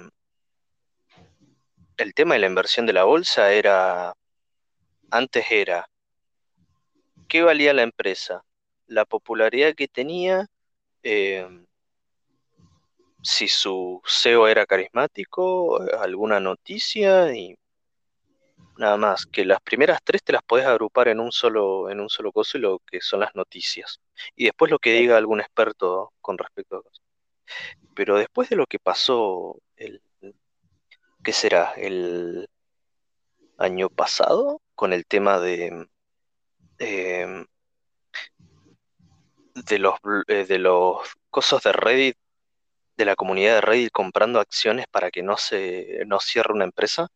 [1.98, 4.14] el tema de la inversión de la bolsa era,
[5.10, 5.88] antes era,
[7.28, 8.44] ¿qué valía la empresa?
[8.86, 10.46] La popularidad que tenía,
[11.02, 11.46] eh,
[13.22, 17.56] si su CEO era carismático, alguna noticia y
[18.78, 19.26] nada más.
[19.26, 22.58] Que las primeras tres te las podés agrupar en un solo, en un solo coso
[22.58, 24.00] y lo que son las noticias.
[24.36, 27.04] Y después lo que diga algún experto con respecto a cosas.
[27.94, 30.02] Pero después de lo que pasó el,
[31.22, 31.72] ¿qué será?
[31.76, 32.48] El
[33.58, 35.88] año pasado con el tema de
[36.78, 37.44] eh,
[39.68, 39.94] de los
[40.28, 40.98] eh, de los
[41.30, 42.16] cosas de Reddit,
[42.96, 47.08] de la comunidad de Reddit comprando acciones para que no se no cierre una empresa.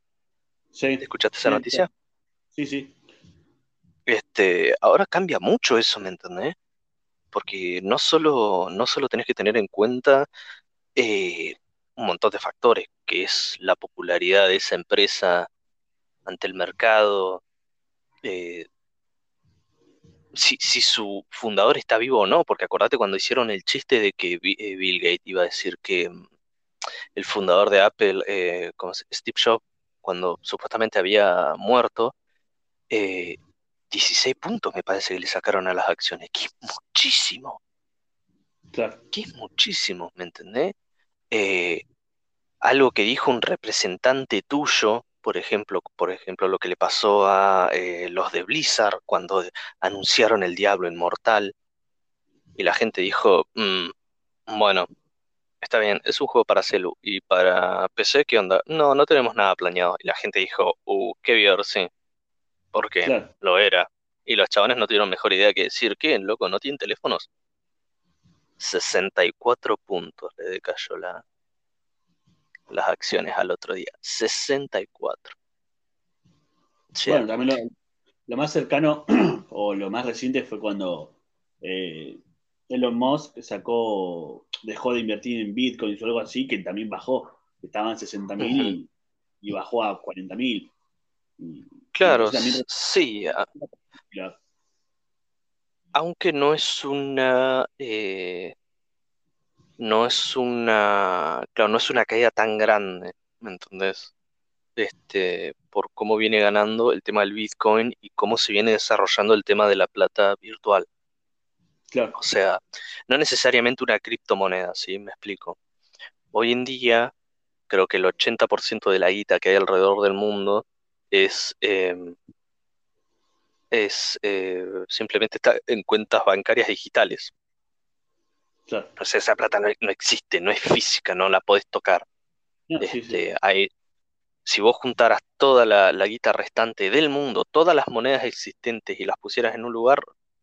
[0.70, 1.90] Sí, ¿Escuchaste esa sí, noticia?
[2.50, 2.94] sí, sí.
[4.04, 6.54] Este, ahora cambia mucho eso, ¿me entendés?
[7.30, 10.26] Porque no solo, no solo tenés que tener en cuenta
[10.94, 11.56] eh,
[11.96, 15.48] un montón de factores, que es la popularidad de esa empresa
[16.24, 17.44] ante el mercado,
[18.22, 18.66] eh,
[20.34, 24.12] si, si su fundador está vivo o no, porque acordate cuando hicieron el chiste de
[24.12, 26.26] que eh, Bill Gates iba a decir que mm,
[27.14, 29.64] el fundador de Apple, eh, ¿cómo se- Steve Jobs,
[30.00, 32.14] cuando supuestamente había muerto,
[32.90, 33.36] eh,
[33.90, 37.62] 16 puntos me parece que le sacaron a las acciones, que es muchísimo,
[38.72, 39.02] Claro.
[39.10, 40.74] que es muchísimo, ¿me entendés?
[41.30, 41.82] Eh,
[42.60, 47.70] algo que dijo un representante tuyo, por ejemplo, por ejemplo, lo que le pasó a
[47.72, 49.44] eh, los de Blizzard cuando
[49.80, 51.54] anunciaron el Diablo Inmortal
[52.56, 53.90] y la gente dijo, "Mm,
[54.58, 54.86] bueno,
[55.62, 58.62] está bien, es un juego para celu y para PC, ¿qué onda?
[58.66, 59.96] No, no tenemos nada planeado.
[60.00, 61.88] Y la gente dijo, uh, qué bien, sí,
[62.72, 63.34] porque Claro.
[63.40, 63.88] lo era.
[64.24, 66.48] Y los chabones no tuvieron mejor idea que decir, ¿qué, loco?
[66.48, 67.30] ¿No tienen teléfonos?
[68.58, 71.24] 64 puntos le decayó la,
[72.72, 73.92] las acciones al otro día.
[74.00, 75.34] 64.
[76.94, 77.70] Sí, Bueno, también lo,
[78.26, 79.04] lo más cercano
[79.50, 81.14] o lo más reciente fue cuando
[81.60, 82.18] eh,
[82.68, 87.38] Elon Musk sacó, dejó de invertir en Bitcoin o algo así, que también bajó.
[87.62, 88.88] Estaban 60 mil
[89.40, 90.70] y, y bajó a 40 mil.
[91.92, 93.46] claro, también- sí, a-
[95.92, 98.54] aunque no es una, eh,
[99.78, 104.14] no es una, claro, no es una caída tan grande, ¿me entendés?
[104.76, 109.44] Este, por cómo viene ganando el tema del Bitcoin y cómo se viene desarrollando el
[109.44, 110.86] tema de la plata virtual.
[111.90, 112.58] Claro, O sea,
[113.06, 114.98] no necesariamente una criptomoneda, ¿sí?
[114.98, 115.58] Me explico.
[116.30, 117.12] Hoy en día,
[117.66, 120.66] creo que el 80% de la guita que hay alrededor del mundo
[121.10, 121.94] es, eh,
[123.70, 127.32] es eh, simplemente está en cuentas bancarias digitales.
[128.66, 128.88] Claro.
[129.00, 132.06] O sea, esa plata no, no existe, no es física, no la podés tocar.
[132.68, 133.24] No, sí, sí.
[133.24, 133.68] Este, hay,
[134.44, 139.04] si vos juntaras toda la, la guita restante del mundo, todas las monedas existentes y
[139.04, 140.00] las pusieras en un lugar,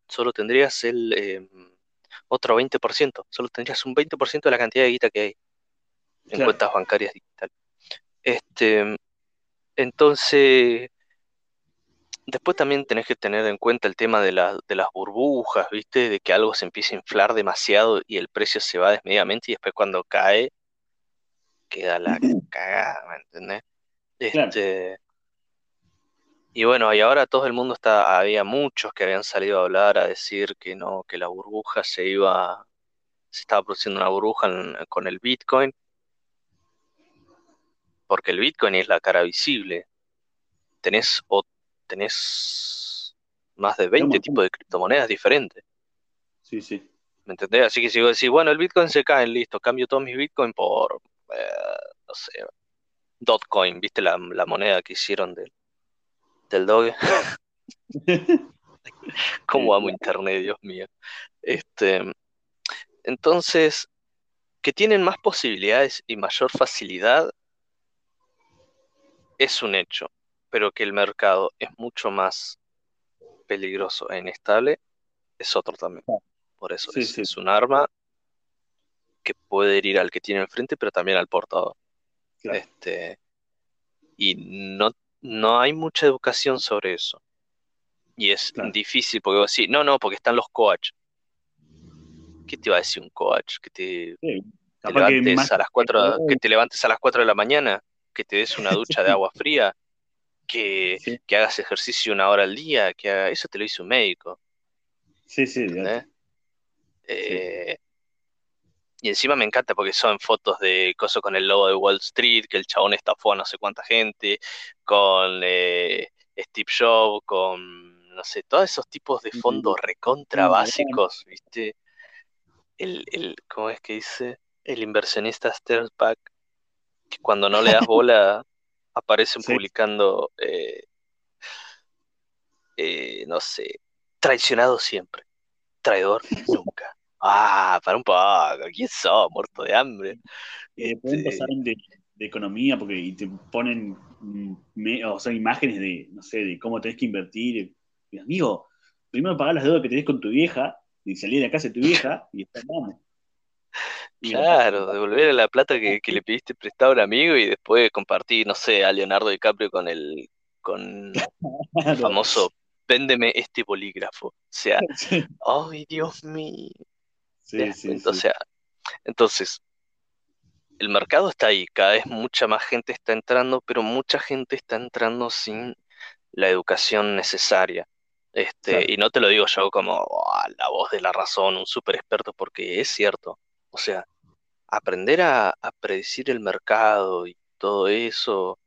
[0.08, 1.50] solo tendrías el eh,
[2.28, 5.36] otro 20%, solo tendrías un 20% de la cantidad de guita que hay
[6.30, 6.46] en Claro.
[6.46, 7.56] cuentas bancarias digitales.
[8.24, 8.98] Este,
[9.76, 10.90] entonces,
[12.32, 16.10] después también tenés que tener en cuenta el tema de, la- de las burbujas, ¿viste?
[16.10, 19.56] De que algo se empieza a inflar demasiado y el precio se va desmedidamente y
[19.56, 20.52] después cuando cae,
[21.70, 22.18] queda la
[22.50, 23.64] cagada, ¿me entendés?
[24.32, 24.48] Claro.
[24.50, 25.00] Este,
[26.54, 29.98] y bueno, y ahora todo el mundo está, había muchos que habían salido a hablar,
[29.98, 32.66] a decir que no, que la burbuja se iba,
[33.30, 35.74] se estaba produciendo una burbuja en- con el Bitcoin,
[38.08, 39.88] porque el Bitcoin es la cara visible.
[40.82, 41.44] Tenés, o,
[41.90, 43.18] tenés
[43.58, 44.22] más de 20 montón.
[44.22, 45.66] tipos de criptomonedas diferentes,
[46.42, 46.92] Sí, sí.
[47.26, 47.68] ¿me entendés?
[47.68, 50.54] Así que si vos decís, bueno, el Bitcoin se cae, listo, cambio todos mis Bitcoin
[50.54, 51.02] por,
[51.34, 51.78] eh,
[52.08, 52.32] no sé,
[53.20, 55.52] Dotcoin, ¿viste la, la moneda que hicieron del,
[56.50, 56.96] del Doge?
[59.46, 60.88] ¿Cómo amo internet, Dios mío?
[61.42, 62.02] Este,
[63.04, 63.90] entonces,
[64.62, 67.32] que tienen más posibilidades y mayor facilidad
[69.38, 70.12] es un hecho,
[70.50, 72.60] pero que el mercado es mucho más
[73.48, 74.80] peligroso e inestable
[75.38, 76.04] es otro también.
[76.58, 77.22] Por eso Sí, es, sí.
[77.22, 77.90] es un arma
[79.24, 81.76] que puede herir al que tiene enfrente, pero también al portador.
[82.42, 82.58] Claro.
[82.58, 83.20] Este,
[84.18, 84.36] y
[84.78, 84.92] no,
[85.22, 87.22] no hay mucha educación sobre eso.
[88.16, 88.72] Y es Claro.
[88.72, 90.92] difícil porque vos decís, no, no, porque están los coach.
[92.46, 93.58] ¿Qué te va a decir un coach?
[93.62, 94.48] Que te, Sí, te
[94.82, 97.82] capaz que levantes a las cuatro, que te levantes a las 4 de la mañana,
[98.14, 99.76] que te des una ducha de agua fría,
[100.50, 101.20] que, Sí.
[101.28, 104.42] que hagas ejercicio una hora al día, que haga- eso te lo dice un médico,
[105.26, 105.68] Sí, sí.
[107.08, 107.78] Eh,
[109.02, 112.46] y encima me encanta porque son fotos de cosas con el logo de Wall Street,
[112.50, 114.40] que el chabón estafó a no sé cuánta gente,
[114.84, 121.76] con eh, Steve Jobs, con, no sé, todos esos tipos de fondos recontra básicos, ¿viste?
[122.78, 124.40] El, el, ¿cómo es que dice?
[124.64, 126.20] El inversionista Sterpak,
[127.10, 128.44] que cuando no le das bola,
[129.00, 129.54] aparecen Sí.
[129.54, 130.84] publicando, eh,
[132.78, 133.82] eh, no sé,
[134.20, 135.24] traicionado siempre,
[135.82, 136.96] traidor nunca.
[137.22, 138.20] Ah, para un poco,
[138.74, 139.28] ¿quién sos?
[139.32, 140.20] Muerto de hambre.
[140.76, 141.76] Y después Este, pasaron de,
[142.16, 146.58] de economía porque y te ponen mm, me- o sea, imágenes de, no sé, de
[146.60, 147.74] cómo tenés que invertir.
[148.12, 148.68] Y, amigo,
[149.12, 151.74] primero pagás las deudas que tenés con tu vieja y salí de la casa de
[151.74, 152.96] tu vieja y después vamos.
[154.22, 158.46] Claro, devolver la plata que, que le pediste prestado a un amigo y después compartir,
[158.48, 160.30] no sé, a Leonardo DiCaprio con el
[160.62, 161.14] con
[161.86, 162.52] el famoso
[162.88, 164.28] véndeme este bolígrafo.
[164.28, 166.72] O sea, Sí, ay Dios mío.
[167.56, 168.02] ¿te sí, sí?
[168.06, 168.34] O sea,
[169.06, 169.62] entonces,
[170.80, 174.76] el mercado está ahí, cada vez mucha más gente está entrando, pero mucha gente está
[174.78, 175.76] entrando sin
[176.32, 177.88] la educación necesaria.
[178.34, 178.86] Este, Claro.
[178.88, 181.96] y no te lo digo yo como "Oh, la voz de la razón, un super
[181.96, 183.40] experto, porque es cierto.
[183.72, 184.06] O sea,
[184.68, 188.60] aprender a, a predecir el mercado y todo eso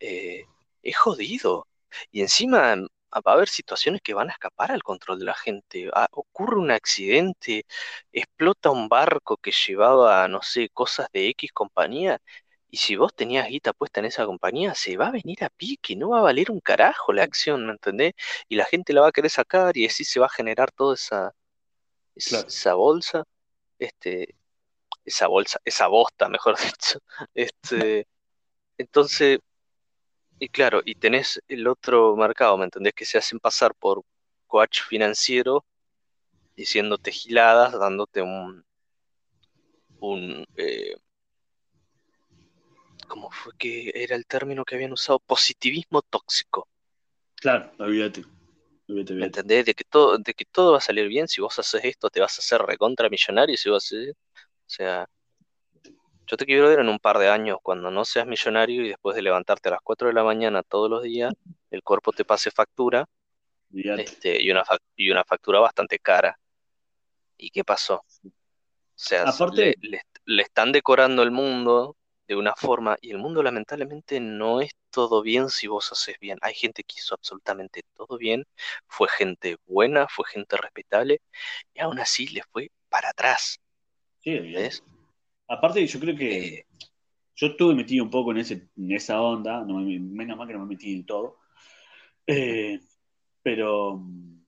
[0.00, 0.48] eh,
[0.82, 1.68] es jodido.
[2.10, 2.86] Y encima mm,
[3.16, 5.90] va a haber situaciones que van a escapar al control de la gente.
[5.94, 7.66] Ah, ocurre un accidente,
[8.12, 12.20] explota un barco que llevaba, no sé, cosas de X compañía.
[12.70, 15.94] Y si vos tenías guita puesta en esa compañía, se va a venir a pique,
[15.96, 18.14] no va a valer un carajo la acción, ¿me entendés?
[18.48, 20.94] Y la gente la va a querer sacar y así se va a generar toda
[20.94, 21.32] esa,
[22.24, 22.54] Claro.
[22.54, 23.24] esa bolsa,
[23.84, 24.36] este,
[25.04, 27.00] esa bolsa, esa bosta, mejor dicho.
[27.34, 28.06] Este,
[28.78, 29.40] entonces,
[30.38, 32.94] y claro, y tenés el otro mercado, ¿me entendés?
[32.94, 34.02] Que se hacen pasar por
[34.46, 35.64] coach financiero,
[36.56, 38.64] diciéndote giladas, dándote un,
[40.00, 40.96] un eh,
[43.08, 45.18] ¿cómo fue que era el término que habían usado?
[45.20, 46.68] Positivismo tóxico.
[47.36, 48.24] Claro, olvídate.
[48.92, 49.40] Olvídate, ¿Me olvídate.
[49.40, 49.64] entendés?
[49.66, 52.20] De que todo, de que todo va a salir bien, si vos haces esto, te
[52.20, 54.16] vas a hacer recontra millonario, si vos haces, o
[54.66, 55.06] sea,
[56.26, 59.14] yo te quiero ver en un par de años cuando no seas millonario y después
[59.16, 61.32] de levantarte a las 4 de la mañana todos los días,
[61.70, 63.04] el cuerpo te pase factura,
[63.72, 64.64] este, y una,
[64.96, 66.38] y una factura bastante cara.
[67.36, 67.96] ¿Y qué pasó?
[67.96, 68.30] O
[68.94, 71.96] sea, Aparte- le, le- le están decorando el mundo
[72.28, 76.38] de una forma y el mundo lamentablemente no es todo bien si vos haces bien.
[76.42, 78.44] Hay gente que hizo absolutamente todo bien,
[78.86, 81.20] fue gente buena, fue gente respetable
[81.74, 83.60] y aún así le fue para atrás.
[84.20, 84.38] Sí.
[84.52, 84.82] ¿Ves?
[85.48, 86.66] Aparte, yo creo que Eh,
[87.36, 90.54] yo estuve metido un poco en, ese, en esa onda, no me- menos mal que
[90.54, 91.38] no me metí en todo.
[92.26, 92.80] Eh,
[93.42, 94.44] pero mm,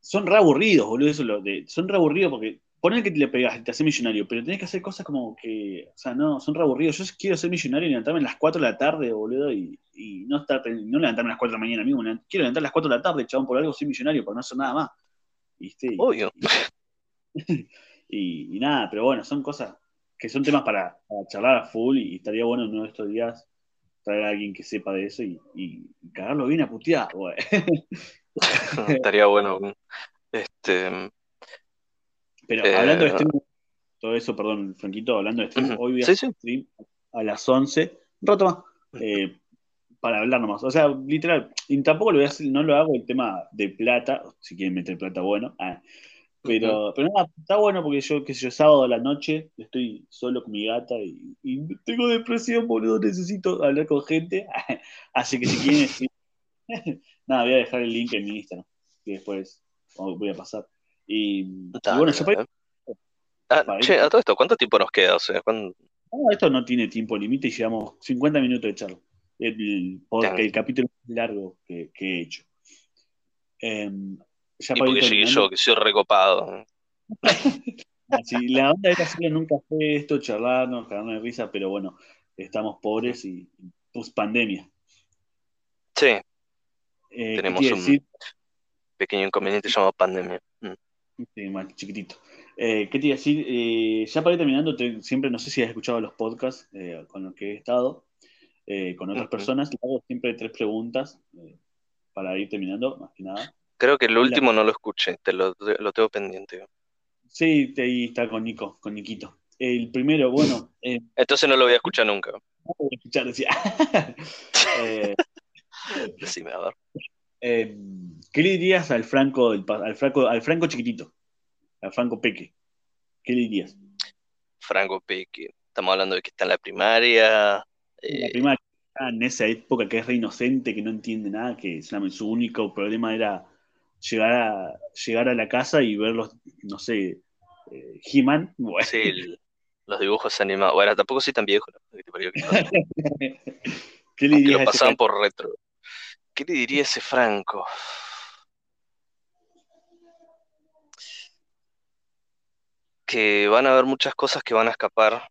[0.00, 3.28] son re aburridos, boludo, eso lo de, son re aburridos porque ponen que te le
[3.28, 6.40] pegas y te haces millonario, pero tenés que hacer cosas como que, o sea, no,
[6.40, 6.98] son re aburridos.
[6.98, 10.24] Yo quiero ser millonario y levantarme a las 4 de la tarde, boludo, y, y
[10.26, 12.72] no estar, no levantarme a las 4 de la mañana mismo, quiero levantar a las
[12.72, 14.90] 4 de la tarde, chabón, por algo soy millonario, por no hacer nada más.
[15.58, 15.88] ¿Viste?
[15.94, 16.30] Y- obvio.
[18.08, 19.74] y, y nada, pero bueno, son cosas
[20.18, 23.08] que son temas para, para charlar a full y, estaría bueno en uno de estos
[23.08, 23.46] días
[24.02, 27.34] traer a alguien que sepa de eso y, y cagarlo bien a putear, güey.
[28.88, 29.58] Estaría bueno.
[30.30, 31.10] Este,
[32.46, 33.30] Pero Eh, hablando de stream,
[34.00, 36.34] todo eso, perdón, Franquito, hablando de stream, hoy voy a Sí, hacer sí.
[36.38, 36.66] stream
[37.12, 39.36] a las 11, un rato más, eh,
[40.00, 40.62] para hablar nomás.
[40.64, 43.70] O sea, literal, y tampoco lo voy a hacer, no lo hago el tema de
[43.70, 45.54] plata, si quieren meter plata, bueno.
[45.58, 45.80] ah,
[46.42, 50.06] pero, pero nada, está bueno porque yo, qué sé yo, sábado a la noche estoy
[50.08, 54.46] solo con mi gata y, y tengo depresión, boludo, necesito hablar con gente.
[55.12, 55.88] Así que si quieren,
[57.26, 58.64] nada, voy a dejar el link en mi Instagram,
[59.04, 59.60] que después
[59.96, 60.66] voy a pasar.
[61.06, 61.44] Y,
[61.96, 62.46] bueno, yo para-.
[63.48, 65.16] Ah, para che, a todo esto, ¿cuánto tiempo nos queda?
[65.16, 65.72] O sea, ¿cuán-
[66.12, 68.98] no, esto no tiene tiempo límite y llevamos 50 minutos de charla.
[69.38, 72.42] El, podcast, el capítulo largo que, que he hecho.
[73.58, 74.16] Em,
[74.58, 76.64] ya Y porque llegué yo, que soy recopado.
[78.08, 81.98] así, la onda era hacerlo en un café, esto, charlarnos, cagarnos de risa, pero bueno,
[82.36, 83.48] estamos pobres y
[83.92, 84.68] post pandemia.
[85.94, 86.22] Sí, Eh,
[87.10, 88.02] ¿qué Tenemos un- decir?
[88.96, 90.40] pequeño inconveniente llamado pandemia.
[91.34, 92.16] Sí, más chiquitito.
[92.56, 93.44] Eh, ¿Qué te iba a decir?
[93.48, 97.24] Eh, ya para ir terminando, siempre no sé si has escuchado los podcasts eh, con
[97.24, 98.04] los que he estado,
[98.98, 101.20] con otras personas, le hago siempre tres preguntas
[102.12, 103.54] para ir terminando, más que nada.
[103.78, 106.66] Creo que el último no lo escuché, te lo, lo tengo pendiente.
[107.28, 109.38] Sí, ahí está con Nico, con Niquito.
[109.58, 110.72] El primero, bueno.
[110.82, 112.32] Entonces no lo voy a escuchar nunca.
[112.66, 113.48] No lo voy a escuchar, decía.
[116.18, 116.74] Decime, a ver.
[117.48, 121.14] Em, ¿Qué le dirías al Franco, al Franco, al Franco chiquitito?
[121.80, 122.52] Al Franco Peque.
[123.22, 123.76] ¿Qué le dirías?
[124.58, 125.54] Franco Peque.
[125.68, 127.64] Estamos hablando de que está en la primaria.
[128.02, 128.58] En la eh, primaria,
[128.98, 133.14] en esa época que es re inocente, que no entiende nada, que su único problema
[133.14, 133.46] era
[134.00, 136.34] llegar a, llegar a la casa y ver los,
[136.64, 137.20] no sé,
[137.70, 138.56] eh, He-Man.
[138.82, 139.12] Sí,
[139.86, 140.74] los dibujos animados.
[140.74, 141.66] Bueno, tampoco soy tan viejo.
[144.16, 144.58] ¿Qué le dirías?
[144.58, 145.54] lo pasaban por retro.
[146.36, 147.66] ¿Qué le diría ese Franco?
[153.06, 155.28] Que van a haber muchas cosas que van a escapar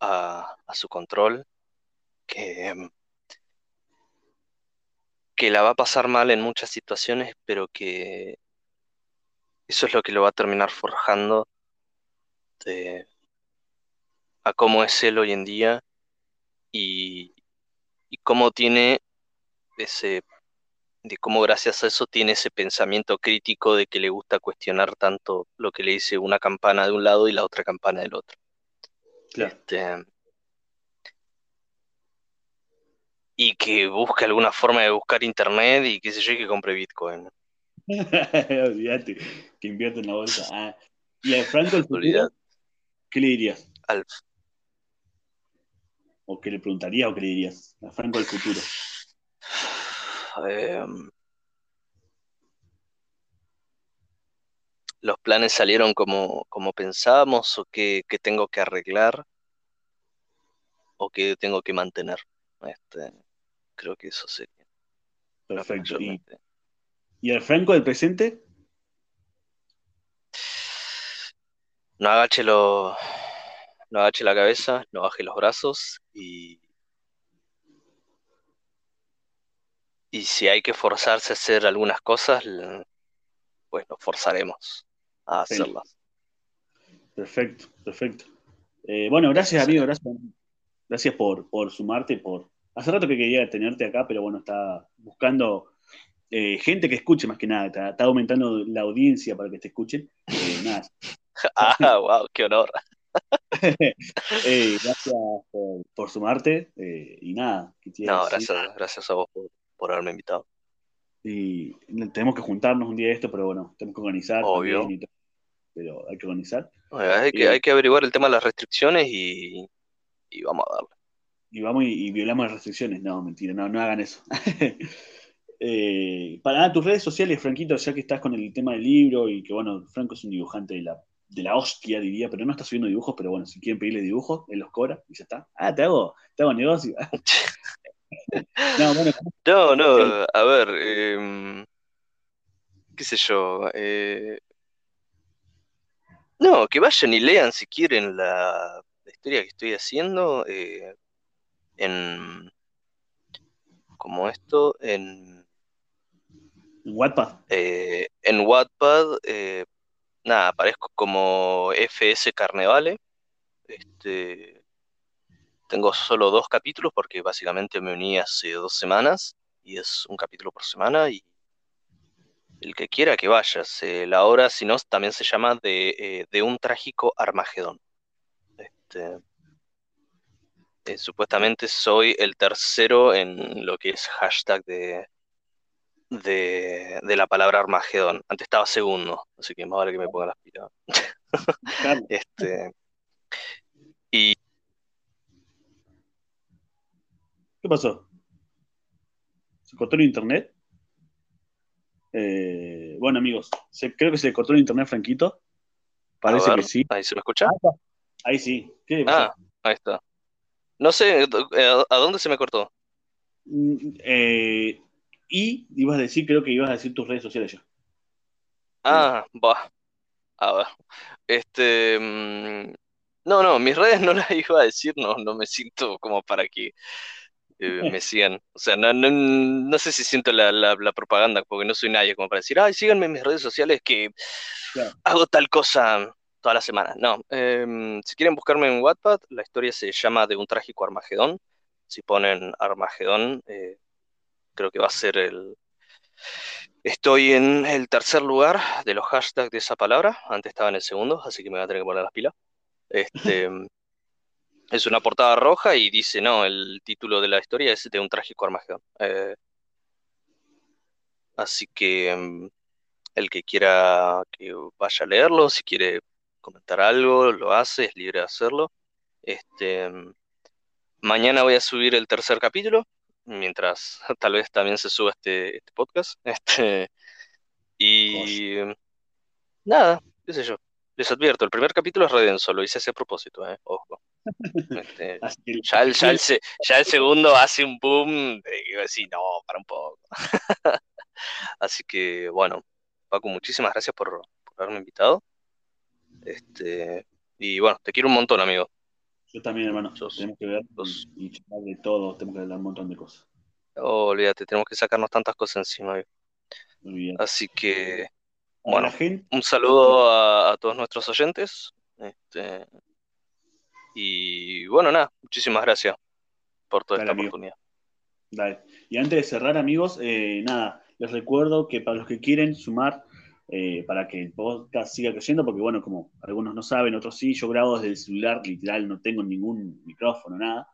[0.00, 1.44] a, su control,
[2.26, 2.72] que,
[5.50, 8.38] la va a pasar mal en muchas situaciones, pero que
[9.66, 11.48] eso es lo que lo va a terminar forjando
[14.44, 15.80] a cómo es él hoy en día
[16.70, 17.34] y
[18.22, 19.00] cómo tiene
[19.78, 20.22] ese,
[21.02, 25.46] de cómo gracias a eso tiene ese pensamiento crítico de que le gusta cuestionar tanto
[25.56, 28.36] lo que le dice una campana de un lado y la otra campana del otro.
[29.34, 30.04] Este,
[33.36, 36.74] y que busque alguna forma de buscar internet y qué sé yo, y que compre
[36.74, 37.28] Bitcoin.
[37.86, 39.16] Olvídate,
[39.60, 40.46] que invierte en la bolsa.
[40.52, 40.76] Ah,
[41.22, 42.28] ¿Y al Franco el futuro,
[43.10, 43.70] qué le dirías?
[46.26, 47.76] ¿O qué le preguntaría o qué le dirías?
[47.82, 48.60] A Franco el futuro.
[50.36, 51.10] Em,
[55.00, 59.24] los planes salieron como, como pensábamos o qué, tengo que arreglar
[60.96, 62.18] o qué tengo que mantener.
[62.62, 63.12] Este,
[63.74, 64.66] creo que eso sería.
[65.46, 65.98] Perfecto.
[66.00, 68.42] ¿Y, el Franco del presente?
[71.98, 72.96] No agache, lo,
[73.90, 76.58] no agache la cabeza, no baje los brazos y
[80.14, 82.44] Y si hay que forzarse a hacer algunas cosas,
[83.68, 84.86] pues nos forzaremos
[85.26, 85.96] a hacerlas.
[87.16, 88.26] Perfecto, perfecto.
[88.84, 90.14] Eh, bueno, gracias, amigo, gracias.
[90.88, 92.48] Gracias por, por sumarte, por.
[92.76, 95.72] Hace rato que quería tenerte acá, pero bueno, está buscando
[96.30, 97.90] eh, gente que escuche más que nada.
[97.90, 100.08] Está, aumentando la audiencia para que te escuchen.
[100.28, 100.82] Eh, nada.
[101.56, 102.70] ah, wow, qué honor.
[103.50, 105.14] gracias
[105.92, 106.70] por, sumarte
[107.20, 107.74] y nada.
[107.98, 110.46] No, gracias, gracias a vos por, por haberme invitado.
[111.22, 111.72] Y
[112.12, 114.42] tenemos que juntarnos un día de esto, pero bueno, tenemos que organizar.
[114.44, 114.86] Obvio.
[115.72, 116.70] pero hay que organizar.
[116.90, 119.66] hay, que, hay que averiguar el tema de las restricciones y,
[120.44, 120.88] vamos a darle.
[121.50, 123.02] Y vamos y, violamos las restricciones.
[123.02, 124.22] No, mentira, no, no hagan eso.
[125.60, 129.42] eh, para tus redes sociales, Franquito, ya que estás con el tema del libro y
[129.42, 132.64] que bueno, Franco es un dibujante de la, de la hostia, diría, pero no está
[132.64, 135.48] subiendo dibujos, pero bueno, si quieren pedirle dibujos, él los cobra y ya está.
[135.54, 136.94] Ah, te hago, te hago negocio.
[139.46, 141.66] No, no, a ver, em,
[142.96, 143.68] qué sé yo.
[143.74, 144.38] Eh,
[146.38, 150.94] no, que vayan y lean si quieren la, historia que estoy haciendo eh,
[151.76, 152.50] en
[153.96, 155.46] como esto en
[156.84, 157.40] Wattpad.
[157.48, 159.18] Eh, en Wattpad,
[160.24, 162.98] nada, aparezco como FS Carnevale.
[163.66, 164.63] Este,
[165.68, 170.52] tengo solo dos capítulos porque básicamente me uní hace dos semanas y es un capítulo
[170.52, 171.24] por semana y
[172.60, 173.62] el que quiera que vaya.
[174.06, 177.80] la obra, si no, también se llama de, eh, un trágico Armagedón.
[178.58, 179.18] Este,
[180.86, 185.06] eh, supuestamente soy el tercero en lo que es hashtag de,
[186.10, 188.22] de, la palabra Armagedón.
[188.28, 190.70] Antes estaba segundo, así que más vale que me ponga las pilas.
[192.08, 192.72] este,
[194.10, 194.34] y
[197.64, 198.06] ¿Qué pasó?
[199.62, 200.52] ¿Se cortó el internet?
[202.12, 203.48] Eh, bueno, amigos,
[203.96, 205.40] creo que se cortó el internet, Franquito.
[206.20, 206.84] Parece que sí.
[206.90, 207.46] Ahí se me escucha.
[207.46, 207.70] Ah,
[208.24, 208.70] ahí sí.
[208.86, 209.98] ¿Qué ah, ahí está.
[210.78, 212.70] No sé, eh, ¿a dónde se me cortó?
[213.46, 214.82] Mm, eh,
[215.30, 217.64] y ibas a decir, creo que ibas a decir tus redes sociales ya.
[218.82, 219.72] Ah, va.
[220.36, 220.66] A ver.
[221.26, 221.98] Este.
[221.98, 222.74] Mm,
[223.24, 226.46] no, no, mis redes no las iba a decir, no, no me siento como para
[226.46, 226.74] que
[227.98, 228.40] me sigan.
[228.52, 232.40] O sea, no, no, sé si siento la, propaganda, porque no soy nadie como para
[232.40, 234.10] decir, ay, síganme en mis redes sociales que
[235.04, 236.94] hago tal cosa toda la semana.
[236.98, 241.38] No, em, si quieren buscarme en Wattpad, la historia se llama De un trágico Armagedón.
[241.86, 243.78] Si ponen Armagedón, eh,
[244.54, 245.56] creo que va a ser el...
[246.82, 250.18] Estoy en el tercer lugar de los hashtags de esa palabra.
[250.28, 252.34] Antes estaba en el segundo, así que me voy a tener que poner las pilas.
[252.90, 253.48] Este,
[254.70, 258.08] es una portada roja y dice, no, el título de la historia es de un
[258.08, 258.80] trágico Armagedón.
[258.98, 259.36] Eh,
[261.36, 262.50] así que em,
[263.14, 266.00] el que quiera que vaya a leerlo, si quiere
[266.40, 268.72] comentar algo, lo hace, es libre de hacerlo.
[269.22, 269.90] Este,
[271.00, 272.86] mañana voy a subir el tercer capítulo,
[273.24, 276.18] mientras tal vez también se suba este, este podcast.
[276.24, 276.90] Este,
[277.78, 278.60] y
[279.64, 280.56] nada, qué sé yo.
[280.96, 284.00] Les advierto, el primer capítulo es redenso, lo hice a ese propósito, eh, ojo.
[284.54, 285.20] Este,
[285.62, 285.92] ya, el,
[286.68, 289.98] ya, el, segundo hace un boom de decir, no, para un poco.
[291.58, 292.64] Así que, bueno,
[293.08, 294.22] Paco, muchísimas gracias por,
[294.56, 295.22] haberme invitado.
[296.24, 297.06] Este,
[297.38, 298.70] y bueno, te quiero un montón, amigo.
[299.32, 299.92] Yo también, hermano.
[299.92, 300.62] tenemos que ver
[301.16, 303.26] y, de todo, tenemos que hablar un montón de cosas.
[303.74, 306.02] olvídate, tenemos que sacarnos tantas cosas encima.
[307.18, 308.06] Así que,
[308.62, 308.92] bueno,
[309.30, 311.72] un saludo a, todos nuestros oyentes.
[311.98, 312.66] Este,
[313.94, 315.94] y bueno, nada, muchísimas gracias
[316.68, 317.54] por toda esta oportunidad.
[318.30, 318.60] Dale.
[318.88, 323.04] Y antes de cerrar, amigos, eh, nada, les recuerdo que para los que quieren sumar
[323.48, 327.34] eh, para que el podcast siga creciendo, porque bueno, como algunos no saben, otros sí,
[327.34, 330.66] yo grabo desde el celular, literal, no tengo ningún micrófono, nada.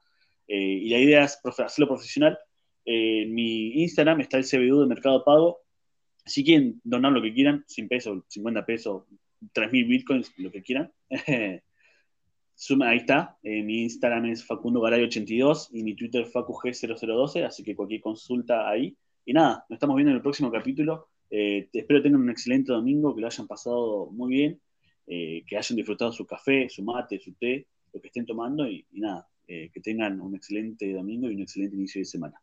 [0.46, 2.38] Eh, y la idea es hacerlo profesional.
[2.84, 5.60] en mi Instagram está el CBU de Mercado Pago.
[6.24, 9.04] Si quieren donar lo que quieran, 100 pesos, 50 pesos,
[9.52, 10.92] 3.000 bitcoins, lo que quieran.
[12.82, 13.38] Ahí está.
[13.42, 18.94] Eh, mi Instagram es Facundo 82 y mi Twitter FacuG0012, así que cualquier consulta ahí.
[19.24, 21.08] Y nada, nos estamos viendo en el próximo capítulo.
[21.30, 24.60] Eh, espero tengan un excelente domingo, que lo hayan pasado muy bien,
[25.06, 28.86] eh, que hayan disfrutado su café, su mate, su té, lo que estén tomando y,
[28.92, 32.40] nada, que tengan un excelente domingo y un excelente inicio de semana.